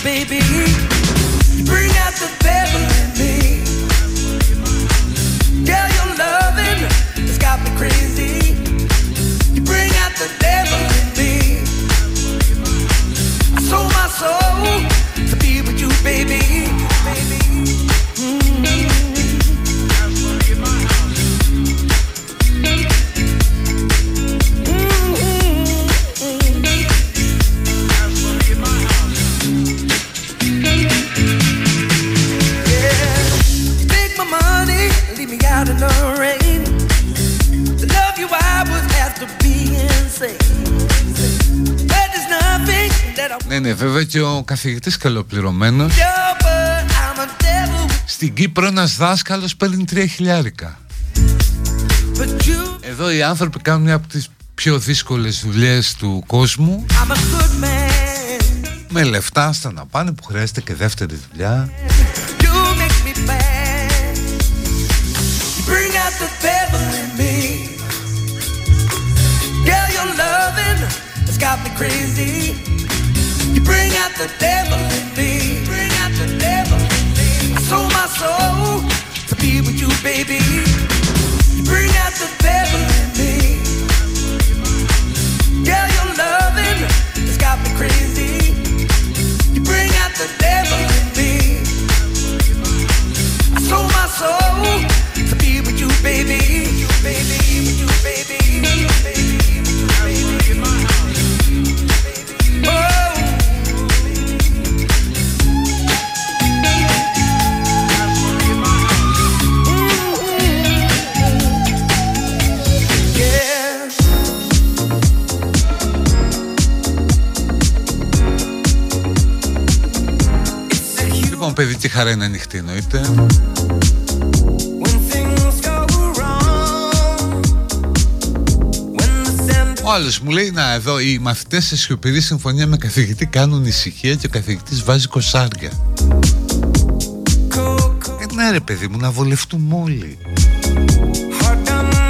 baby. 0.07 0.76
Βέβαια 43.77 44.03
και 44.03 44.21
ο 44.21 44.43
καθηγητής 44.45 44.97
καλοπληρωμένος. 44.97 45.93
do, 45.93 46.43
but 46.43 46.91
I'm 46.91 47.19
a 47.19 47.27
devil. 47.43 47.91
Στην 48.05 48.33
Κύπρο 48.33 48.65
ένας 48.67 48.95
δάσκαλος 48.97 49.55
παίρνει 49.55 49.85
τρία 49.85 50.05
χιλιάρικα. 50.05 50.79
But 52.17 52.41
you, 52.41 52.77
Εδώ 52.81 53.11
οι 53.11 53.23
άνθρωποι 53.23 53.59
κάνουν 53.59 53.81
μια 53.81 53.93
από 53.93 54.07
τις 54.07 54.29
πιο 54.55 54.79
δύσκολες 54.79 55.43
δουλειές 55.45 55.93
του 55.93 56.23
κόσμου 56.27 56.85
I'm 56.89 57.11
a 57.11 57.15
good 57.15 57.63
man. 57.63 58.67
με 58.89 59.03
λεφτά 59.03 59.53
στα 59.53 59.71
να 59.71 59.85
πάνε 59.85 60.11
που 60.11 60.23
χρειάζεται 60.23 60.61
και 60.61 60.73
δεύτερη 60.75 61.19
δουλειά. 61.31 61.69
You 62.39 62.45
make 62.79 63.07
me 63.07 63.13
bad. 63.29 64.17
You 65.55 65.65
bring 65.71 65.93
out 66.03 66.13
the 66.23 66.29
devil 66.47 66.85
in 67.01 67.09
me. 67.19 67.35
Girl, 69.69 69.87
your 69.97 70.09
loving 70.23 70.79
has 71.27 71.37
got 71.45 71.57
me 71.63 71.69
crazy. 71.79 72.75
Bring 73.67 73.91
out 74.03 74.13
the 74.15 74.31
devil 74.39 74.79
in 74.97 75.07
me. 75.19 75.65
Bring 75.67 75.91
out 76.03 76.13
the 76.15 76.29
devil 76.39 76.79
in 76.79 77.05
me. 77.19 77.29
I 77.57 77.61
sold 77.69 77.91
my 77.91 78.07
soul 78.07 78.87
to 79.29 79.35
be 79.43 79.59
with 79.61 79.77
you, 79.81 79.89
baby. 80.01 80.39
You 81.55 81.63
bring 81.67 81.91
out 82.03 82.13
the 82.23 82.29
devil 82.39 82.81
in 82.99 83.07
me. 83.19 83.33
Girl, 85.67 85.87
your 85.97 86.09
loving 86.15 86.79
has 87.27 87.37
got 87.37 87.59
me 87.63 87.69
crazy. 87.75 88.55
You 89.53 89.61
bring 89.61 89.91
out 90.01 90.13
the 90.15 90.29
devil 90.39 90.96
χαρά 121.97 122.11
είναι 122.11 122.25
ανοιχτή 122.25 122.57
εννοείται. 122.57 123.01
When 124.81 124.97
things 125.11 125.61
go 125.67 125.77
wrong, 126.17 127.43
when 128.97 129.11
the 129.25 129.33
sand 129.47 129.83
Ο 129.85 129.91
άλλος 129.91 130.19
μου 130.19 130.31
λέει 130.31 130.51
να 130.51 130.73
εδώ 130.73 130.99
οι 130.99 131.17
μαθητές 131.21 131.65
σε 131.65 131.77
σιωπηρή 131.77 132.21
συμφωνία 132.21 132.67
με 132.67 132.77
καθηγητή 132.77 133.25
κάνουν 133.25 133.65
ησυχία 133.65 134.15
και 134.15 134.25
ο 134.25 134.29
καθηγητής 134.29 134.83
βάζει 134.83 135.07
κοσάρια. 135.07 135.71
cold, 137.55 138.09
Ε, 138.21 138.33
ναι 138.35 138.51
ρε 138.51 138.59
παιδί 138.59 138.87
μου 138.87 138.97
να 138.97 139.11
βολευτούμε 139.11 139.75
όλοι. 139.83 140.17
hard 141.41 142.06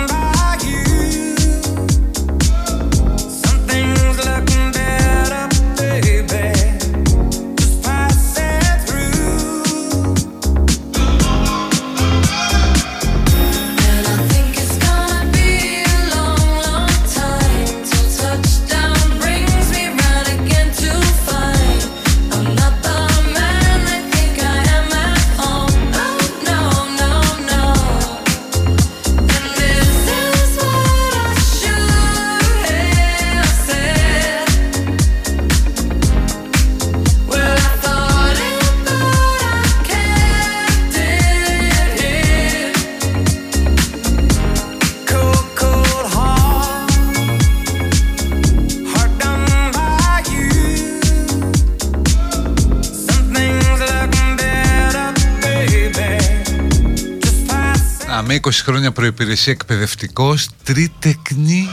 χρόνια 58.61 58.91
προϋπηρεσία 58.91 59.53
εκπαιδευτικός, 59.53 60.49
τρίτεκνη 60.63 61.69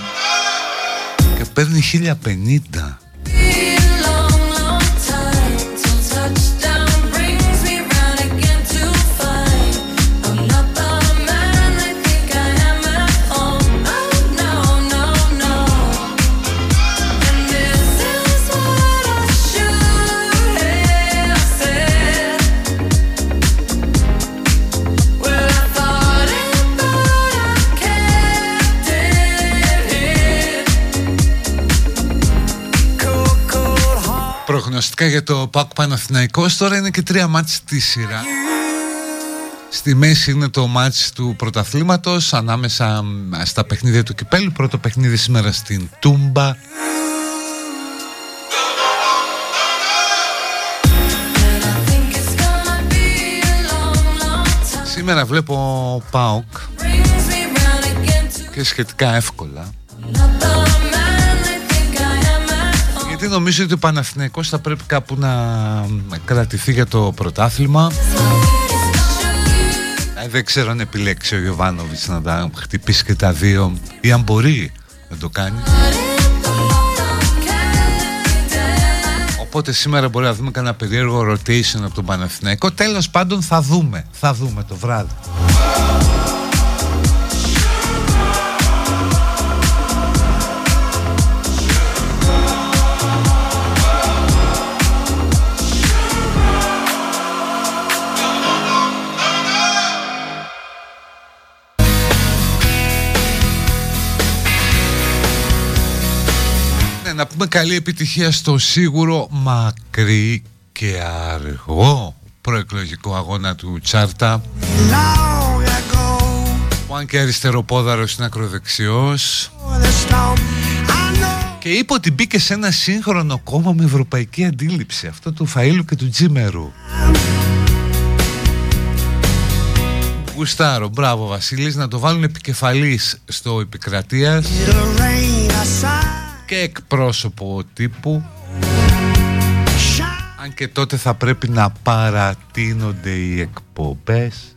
και 1.36 1.44
παίρνει 1.44 1.80
1050. 1.80 3.03
Heart. 34.94 35.04
Προγνωστικά 35.04 35.06
για 35.06 35.22
το 35.22 35.48
ΠΑΚ 35.48 35.74
Παναθηναϊκός 35.74 36.56
τώρα 36.56 36.76
είναι 36.76 36.90
και 36.90 37.02
τρία 37.02 37.28
μάτς 37.28 37.54
στη 37.54 37.80
σειρά. 37.80 38.22
Στη 39.68 39.94
μέση 39.94 40.30
είναι 40.30 40.48
το 40.48 40.66
μάτς 40.66 41.12
του 41.12 41.34
πρωταθλήματος 41.38 42.32
ανάμεσα 42.32 43.02
μ, 43.02 43.32
στα 43.44 43.64
παιχνίδια 43.64 44.02
του 44.02 44.14
Κυπέλου. 44.14 44.52
Πρώτο 44.52 44.78
παιχνίδι 44.78 45.16
σήμερα 45.16 45.52
στην 45.52 45.88
Τούμπα. 45.98 46.56
And 51.46 51.64
I 51.64 51.76
think 51.88 52.08
it's 52.20 52.34
gonna 52.42 52.78
be 52.92 53.06
a 53.42 53.56
long, 53.70 54.04
long 54.22 54.46
time. 54.46 54.86
Σήμερα 54.94 55.24
βλέπω 55.24 56.02
ΠΑΟΚ 56.10 56.44
Brings 56.78 57.26
me 57.30 57.40
round 57.56 57.84
again 57.84 58.26
to 58.48 58.52
και 58.52 58.64
σχετικά 58.64 59.14
εύκολα. 59.14 59.72
Γιατί 63.24 63.38
νομίζω 63.38 63.64
ότι 63.64 63.72
ο 63.72 63.78
Παναθηναϊκός 63.78 64.48
θα 64.48 64.58
πρέπει 64.58 64.82
κάπου 64.86 65.16
να 65.18 65.28
μ, 65.88 66.00
κρατηθεί 66.24 66.72
για 66.72 66.86
το 66.86 67.12
πρωτάθλημα. 67.16 67.90
Ε, 70.24 70.28
δεν 70.28 70.44
ξέρω 70.44 70.70
αν 70.70 70.80
επιλέξει 70.80 71.34
ο 71.34 71.40
Γιωβάνοβιτς 71.40 72.08
να 72.08 72.22
τα 72.22 72.50
χτυπήσει 72.56 73.04
και 73.04 73.14
τα 73.14 73.32
δύο 73.32 73.78
ή 74.00 74.12
αν 74.12 74.20
μπορεί 74.20 74.72
να 75.08 75.16
το 75.16 75.28
κάνει. 75.28 75.58
Οπότε 79.40 79.72
σήμερα 79.72 80.08
μπορεί 80.08 80.24
να 80.24 80.34
δούμε 80.34 80.50
κανένα 80.50 80.74
περίεργο 80.74 81.32
rotation 81.32 81.80
από 81.84 81.94
τον 81.94 82.04
Παναθηναϊκό. 82.04 82.70
Τέλος 82.70 83.10
πάντων 83.10 83.42
θα 83.42 83.60
δούμε. 83.60 84.04
Θα 84.12 84.34
δούμε 84.34 84.64
το 84.68 84.76
βράδυ. 84.76 85.14
Ναι, 107.44 107.50
να 107.50 107.56
πούμε 107.56 107.64
καλή 107.64 107.76
επιτυχία 107.76 108.30
στο 108.30 108.58
σίγουρο 108.58 109.28
μακρύ 109.30 110.42
και 110.72 111.00
αργό 111.32 112.14
προεκλογικό 112.40 113.14
αγώνα 113.14 113.54
του 113.54 113.78
Τσάρτα. 113.82 114.42
Long 114.90 115.66
ago, 115.66 116.22
που 116.86 116.96
αν 116.96 117.06
και 117.06 117.18
αριστεροπόδαρος 117.18 118.14
είναι 118.14 118.26
ακροδεξιός. 118.26 119.50
The 119.80 120.12
storm, 120.12 120.38
I 120.88 121.16
know 121.16 121.56
και 121.58 121.68
είπε 121.68 121.92
ότι 121.92 122.10
μπήκε 122.10 122.38
σε 122.38 122.54
ένα 122.54 122.70
σύγχρονο 122.70 123.38
κόμμα 123.38 123.72
με 123.72 123.84
ευρωπαϊκή 123.84 124.44
αντίληψη. 124.44 125.06
Αυτό 125.06 125.32
του 125.32 125.48
Φαΐλου 125.54 125.84
και 125.86 125.96
του 125.96 126.08
Τζίμερου. 126.08 126.72
Γουστάρο, 130.36 130.88
μπράβο 130.88 131.26
Βασίλης, 131.26 131.74
να 131.76 131.88
το 131.88 131.98
βάλουν 131.98 132.22
επικεφαλής 132.22 133.22
στο 133.28 133.60
επικρατείας. 133.60 134.46
it'll 134.46 135.00
rain 135.00 135.50
aside. 135.50 136.03
Και 136.46 136.58
εκπρόσωπο 136.58 137.62
τύπου. 137.72 138.22
Shine 139.96 140.24
αν 140.42 140.54
και 140.54 140.68
τότε 140.68 140.96
θα 140.96 141.14
πρέπει 141.14 141.48
να 141.48 141.70
παρατείνονται 141.82 143.10
οι 143.10 143.40
εκπομπές 143.40 144.56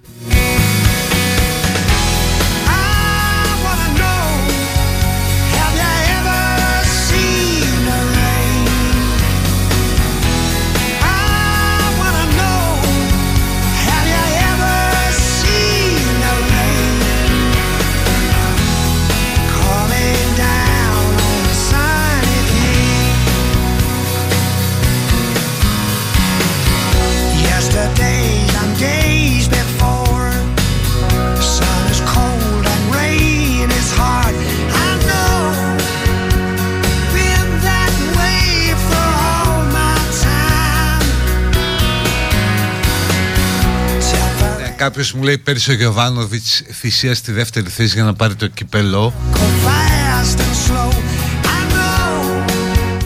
the 44.98 45.03
Ναι, 45.03 45.03
κάποιος 45.03 45.14
μου 45.14 45.24
λέει 45.24 45.38
πέρυσι 45.38 45.72
ο 45.72 45.74
Γιωβάνοβιτς 45.74 46.64
θυσία 46.72 47.15
στη 47.15 47.32
δεύτερη 47.32 47.69
θέση 47.69 47.94
για 47.94 48.03
να 48.03 48.14
πάρει 48.14 48.36
το 48.36 48.48
κυπελό 48.48 49.14
go 49.34 49.38
fast 49.38 50.38
and 50.38 50.72
slow. 50.72 50.91
I 50.91 51.61
know, 51.72 52.45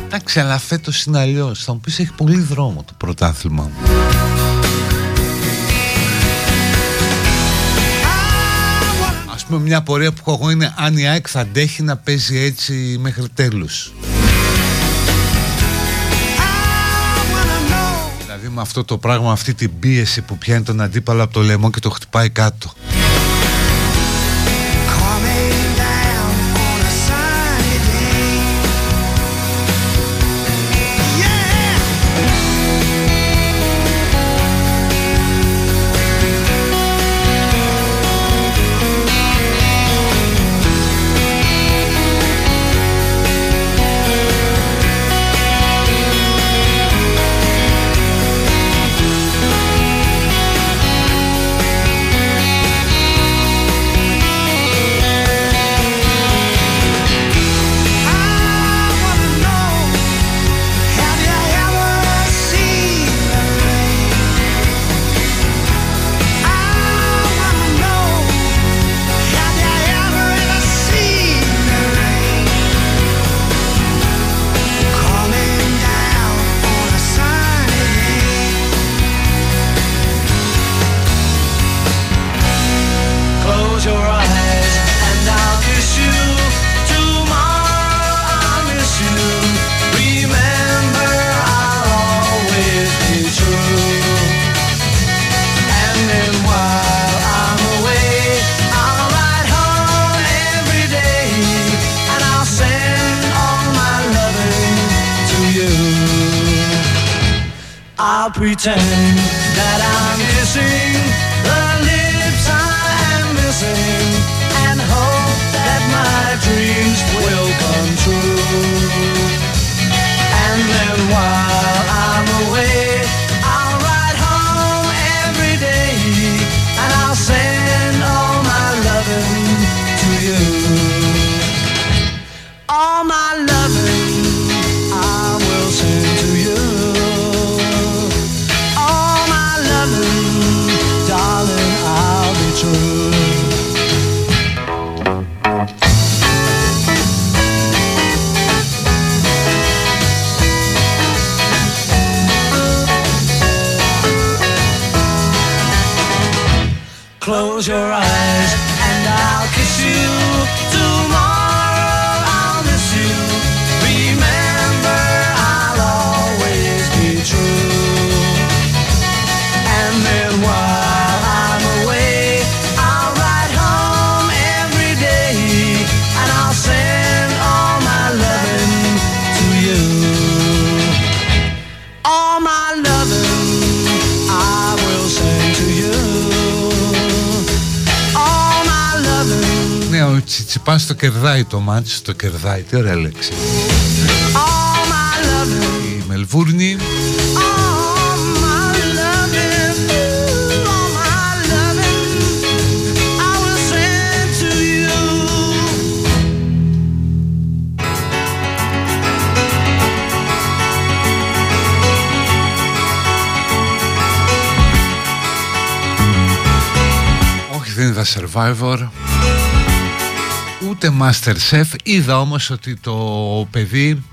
Εντάξει 0.05 0.39
αλλά 0.39 0.57
φέτος 0.57 1.03
είναι 1.03 1.19
αλλιώς. 1.19 1.63
Θα 1.63 1.73
μου 1.73 1.79
πεις 1.79 1.99
έχει 1.99 2.11
πολύ 2.13 2.39
δρόμο 2.39 2.83
το 2.87 2.93
πρωτάθλημα. 2.97 3.71
I 3.73 3.87
wanna 9.03 9.33
Ας 9.33 9.45
πούμε 9.45 9.59
μια 9.59 9.81
πορεία 9.81 10.11
που 10.11 10.17
έχω 10.19 10.37
εγώ 10.41 10.51
είναι 10.51 10.73
αν 10.77 10.97
η 10.97 11.07
ΑΕΚ 11.07 11.25
θα 11.29 11.39
αντέχει 11.39 11.83
να 11.83 11.97
παίζει 11.97 12.37
έτσι 12.37 12.97
μέχρι 12.99 13.29
τέλους 13.33 13.91
με 18.53 18.61
αυτό 18.61 18.83
το 18.83 18.97
πράγμα, 18.97 19.31
αυτή 19.31 19.53
την 19.53 19.79
πίεση 19.79 20.21
που 20.21 20.37
πιάνει 20.37 20.63
τον 20.63 20.81
αντίπαλο 20.81 21.23
από 21.23 21.33
το 21.33 21.41
λαιμό 21.41 21.69
και 21.69 21.79
το 21.79 21.89
χτυπάει 21.89 22.29
κάτω. 22.29 22.73
Το 190.91 190.97
κερδάει 190.97 191.43
το 191.43 191.59
μάτς, 191.59 192.01
το 192.01 192.13
κερδάει, 192.13 192.61
τι 192.61 192.75
ωραία 192.75 192.95
λέξη. 192.95 193.31
all 194.33 194.83
my 194.91 195.25
loving, 195.25 195.99
Η 195.99 196.03
Μελβούρνη. 196.07 196.77
All 196.79 198.19
my 198.43 198.77
loving, 198.97 199.91
Ούτε 220.83 220.93
Masterchef. 220.99 221.65
Είδα 221.83 222.19
όμως 222.19 222.49
ότι 222.49 222.75
το 222.75 222.93
παιδί 223.51 224.03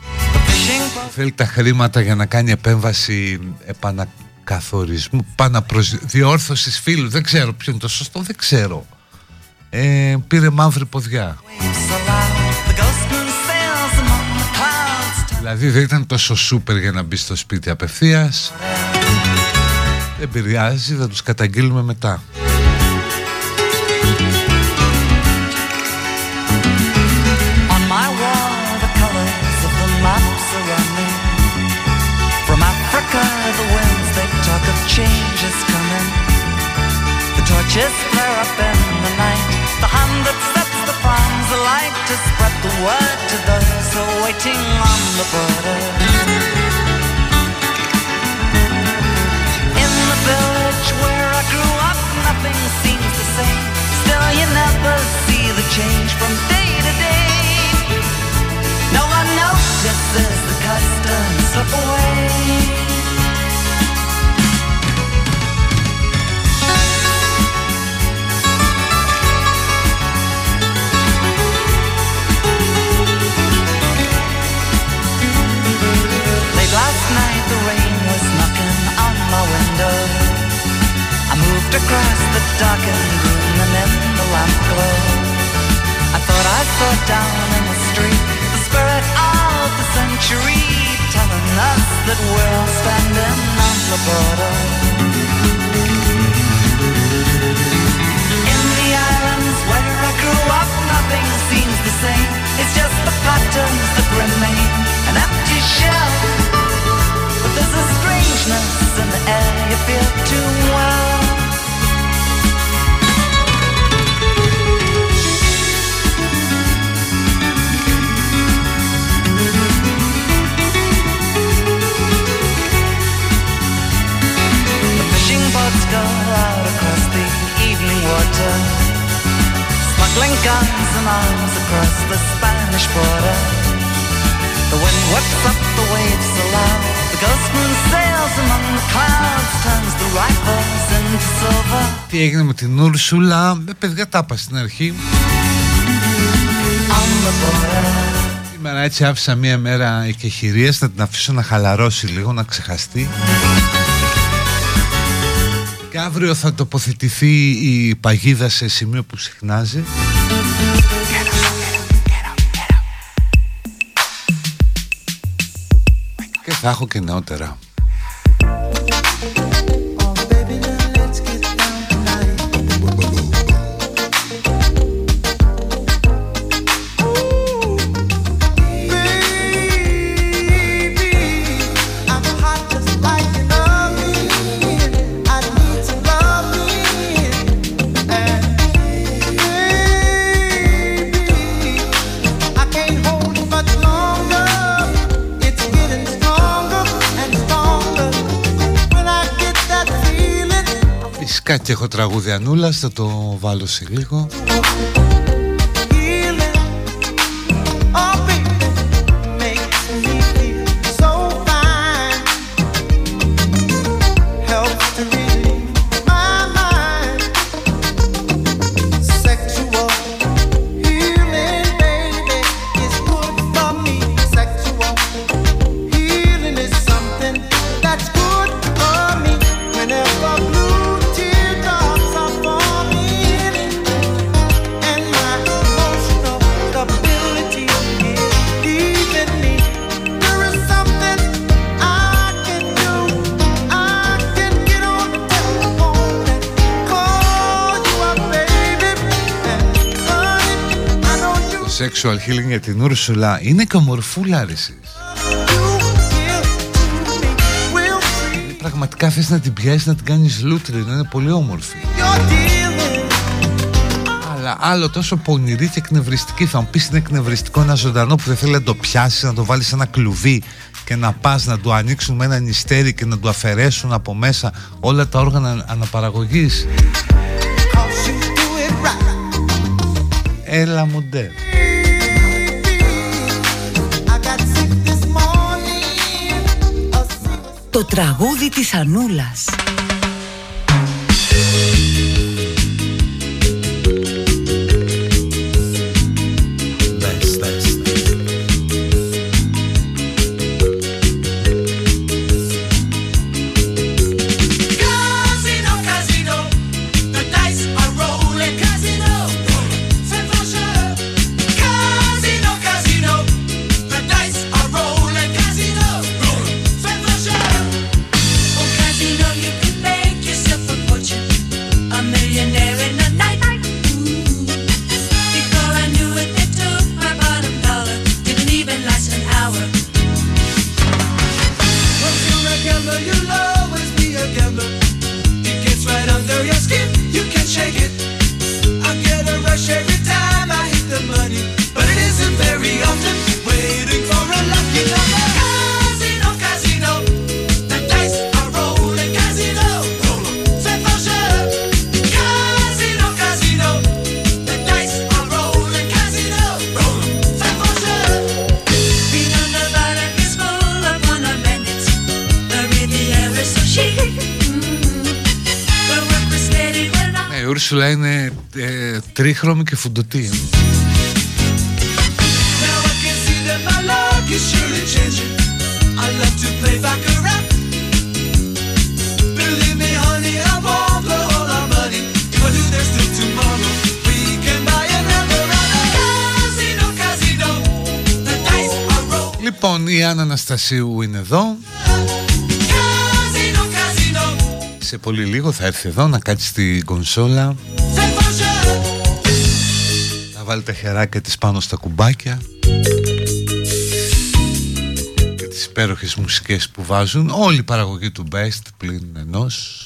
Θέλει 1.14 1.32
τα 1.32 1.44
χρήματα 1.46 2.00
για 2.00 2.14
να 2.14 2.26
κάνει 2.26 2.50
επέμβαση 2.50 3.40
Επανακαθορισμού 3.66 5.26
Επαναπροσδιόρθωσης 5.32 6.80
φίλου. 6.80 7.08
Δεν 7.08 7.22
ξέρω 7.22 7.52
ποιο 7.52 7.72
είναι 7.72 7.80
το 7.80 7.88
σωστό 7.88 8.20
Δεν 8.20 8.36
ξέρω. 8.36 8.86
Ε, 9.70 10.16
Πήρε 10.28 10.50
μαύρη 10.50 10.86
ποδιά. 10.86 11.36
Δηλαδή 15.38 15.68
δεν 15.68 15.82
ήταν 15.82 16.06
τόσο 16.06 16.34
σούπερ 16.34 16.76
για 16.78 16.92
να 16.92 17.02
μπει 17.02 17.16
στο 17.16 17.36
σπίτι 17.36 17.70
απευθείας. 17.70 18.52
Δεν 20.18 20.28
πειράζει, 20.28 20.94
θα 20.94 21.08
τους 21.08 21.22
καταγγείλουμε 21.22 21.82
μετά 21.82 22.22
Torches 37.68 37.92
flare 38.12 38.36
up 38.40 38.58
in 38.64 38.80
the 39.04 39.12
night. 39.20 39.44
The 39.84 39.90
hand 39.92 40.24
that 40.24 40.38
sets 40.56 40.78
the 40.88 40.96
farms 41.04 41.48
alight 41.52 41.92
to 42.08 42.14
spread 42.16 42.54
the 42.64 42.72
word 42.80 43.18
to 43.28 43.36
those 43.44 43.86
who 43.92 44.00
are 44.08 44.20
waiting 44.24 44.56
on 44.56 45.00
the 45.20 45.26
border. 45.28 45.80
In 49.84 49.92
the 50.08 50.18
village 50.24 50.88
where 51.04 51.28
I 51.28 51.44
grew 51.52 51.72
up, 51.92 52.00
nothing 52.24 52.56
seems 52.80 53.12
the 53.20 53.26
same. 53.36 53.64
Still, 54.00 54.28
you 54.32 54.48
never 54.48 54.96
see 55.28 55.44
the 55.52 55.66
change 55.68 56.16
from 56.16 56.32
day 56.48 56.72
to 56.72 56.92
day. 57.04 58.00
No 58.96 59.04
one 59.12 59.28
notices 59.44 60.36
the 60.48 60.56
customs 60.64 61.44
slip 61.52 61.72
away. 61.84 63.27
Last 76.78 77.06
night 77.10 77.44
the 77.50 77.60
rain 77.66 77.94
was 78.06 78.24
knocking 78.38 78.78
on 79.02 79.14
my 79.34 79.42
window. 79.50 79.96
I 81.26 81.34
moved 81.34 81.74
across 81.74 82.20
the 82.34 82.42
darkened 82.62 83.10
room 83.18 83.56
and 83.66 83.74
in 83.82 84.14
the 84.14 84.26
lamp 84.30 84.58
glow. 84.70 84.98
I 86.14 86.18
thought 86.22 86.46
I 86.46 86.62
saw 86.78 86.92
down 87.10 87.34
in 87.58 87.64
the 87.66 87.78
street 87.90 88.22
the 88.54 88.60
spirit 88.62 89.06
of 89.10 89.66
the 89.74 89.86
century 89.98 90.62
telling 91.10 91.50
us 91.66 91.86
that 92.06 92.20
we're 92.30 92.66
standing 92.78 93.38
on 93.58 93.76
the 93.90 93.98
border. 94.06 94.54
In 98.54 98.62
the 98.78 98.90
islands 98.94 99.58
where 99.66 99.94
I 99.98 100.12
grew 100.22 100.42
up, 100.62 100.70
nothing 100.94 101.26
seems 101.50 101.78
the 101.90 101.94
same. 102.06 102.30
It's 102.62 102.74
just 102.78 102.96
the 103.02 103.14
patterns 103.26 103.88
that 103.98 104.06
remain 104.14 104.70
an 105.10 105.14
empty 105.26 105.58
shell. 105.74 106.57
Christmas 108.48 108.98
in 108.98 109.10
the 109.10 109.30
air, 109.30 109.68
you 109.68 109.76
feel 109.76 110.24
too 110.24 110.72
well. 110.72 111.17
τι 142.18 142.24
έγινε 142.24 142.42
με 142.42 142.54
την 142.54 142.78
Ούρσουλα. 142.78 143.62
Ε, 143.68 143.72
παιδιά 143.78 144.08
τάπα 144.08 144.36
στην 144.36 144.56
αρχή. 144.56 144.94
Σήμερα 148.52 148.80
έτσι 148.80 149.04
άφησα 149.04 149.34
μία 149.34 149.58
μέρα 149.58 150.02
εκεχηρίας 150.02 150.78
θα 150.78 150.90
την 150.90 151.02
αφήσω 151.02 151.32
να 151.32 151.42
χαλαρώσει 151.42 152.06
λίγο, 152.06 152.32
να 152.32 152.42
ξεχαστεί. 152.42 153.08
Και 155.90 155.98
αύριο 155.98 156.34
θα 156.34 156.54
τοποθετηθεί 156.54 157.48
η 157.50 157.94
παγίδα 157.94 158.48
σε 158.48 158.68
σημείο 158.68 159.02
που 159.02 159.16
συχνάζει. 159.16 159.84
Και 166.44 166.52
θα 166.52 166.68
έχω 166.68 166.86
και 166.86 167.00
νεότερα. 167.00 167.58
Και 201.62 201.72
έχω 201.72 201.88
τραγουδιανούλα, 201.88 202.72
θα 202.72 202.92
το 202.92 203.36
βάλω 203.40 203.66
σε 203.66 203.86
λίγο. 203.88 204.28
sexual 252.02 252.28
healing 252.28 252.46
για 252.46 252.60
την 252.60 252.80
Ούρσουλα 252.80 253.38
είναι 253.42 253.64
και 253.64 253.76
ομορφούλα 253.76 254.38
ρε 254.38 254.44
δηλαδή, 254.44 254.82
Πραγματικά 258.58 259.10
θες 259.10 259.30
να 259.30 259.40
την 259.40 259.52
πιάσεις 259.52 259.86
να 259.86 259.94
την 259.94 260.04
κάνεις 260.04 260.42
λούτρη, 260.42 260.76
να 260.76 260.92
είναι 260.92 261.04
πολύ 261.10 261.30
όμορφη. 261.30 261.76
Αλλά 264.34 264.56
άλλο 264.60 264.90
τόσο 264.90 265.16
πονηρή 265.16 265.68
και 265.68 265.78
εκνευριστική 265.78 266.46
Θα 266.46 266.60
μου 266.60 266.68
πεις 266.70 266.86
είναι 266.86 266.98
εκνευριστικό 266.98 267.60
ένα 267.60 267.74
ζωντανό 267.74 268.14
που 268.14 268.22
δεν 268.26 268.36
θέλει 268.36 268.52
να 268.52 268.62
το 268.62 268.74
πιάσεις, 268.74 269.22
να 269.22 269.34
το 269.34 269.44
βάλεις 269.44 269.66
σε 269.66 269.74
ένα 269.74 269.86
κλουβί 269.86 270.42
και 270.84 270.96
να 270.96 271.12
πας 271.12 271.46
να 271.46 271.58
του 271.58 271.72
ανοίξουν 271.72 272.16
με 272.16 272.24
ένα 272.24 272.38
νηστέρι 272.38 272.94
και 272.94 273.04
να 273.04 273.18
του 273.18 273.28
αφαιρέσουν 273.28 273.92
από 273.92 274.14
μέσα 274.14 274.52
όλα 274.80 275.08
τα 275.08 275.20
όργανα 275.20 275.64
αναπαραγωγής. 275.68 276.66
Έλα 280.44 280.86
μοντέλ. 280.86 281.30
Το 287.78 287.84
τραγούδι 287.84 288.48
της 288.48 288.74
Ανούλας. 288.74 289.44
και 369.64 369.76
φουντωτή. 369.76 370.30
Λοιπόν, 389.42 389.86
η 389.86 390.04
Άννα 390.04 390.22
Αναστασίου 390.22 391.02
είναι 391.02 391.18
εδώ. 391.18 391.56
Σε 394.78 394.98
πολύ 394.98 395.24
λίγο 395.24 395.52
θα 395.52 395.66
έρθει 395.66 395.88
εδώ 395.88 396.06
να 396.06 396.18
κάτσει 396.18 396.46
στην 396.46 396.84
κονσόλα 396.84 397.56
βάλει 400.58 400.78
τα 400.78 400.88
χεράκια 400.88 401.20
της 401.20 401.38
πάνω 401.38 401.60
στα 401.60 401.76
κουμπάκια. 401.76 402.40
Και 405.36 405.46
τις 405.48 405.64
υπέροχες 405.64 406.14
μουσικές 406.14 406.68
που 406.68 406.84
βάζουν 406.84 407.30
Όλη 407.30 407.58
η 407.58 407.62
παραγωγή 407.62 408.10
του 408.10 408.24
Best 408.32 408.62
πλην 408.76 409.16
ενός. 409.16 409.82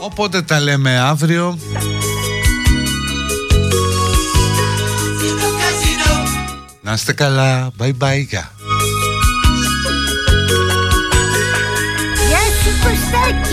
Οπότε 0.00 0.42
τα 0.42 0.60
λέμε 0.60 0.98
αύριο 0.98 1.58
Να 6.92 6.98
είστε 6.98 7.12
καλά 7.12 7.70
Bye 7.78 7.92
bye 7.98 8.24
γεια 8.28 8.52
Γεια 12.28 12.44
σου 12.62 12.70
Κωστάκη 12.82 13.51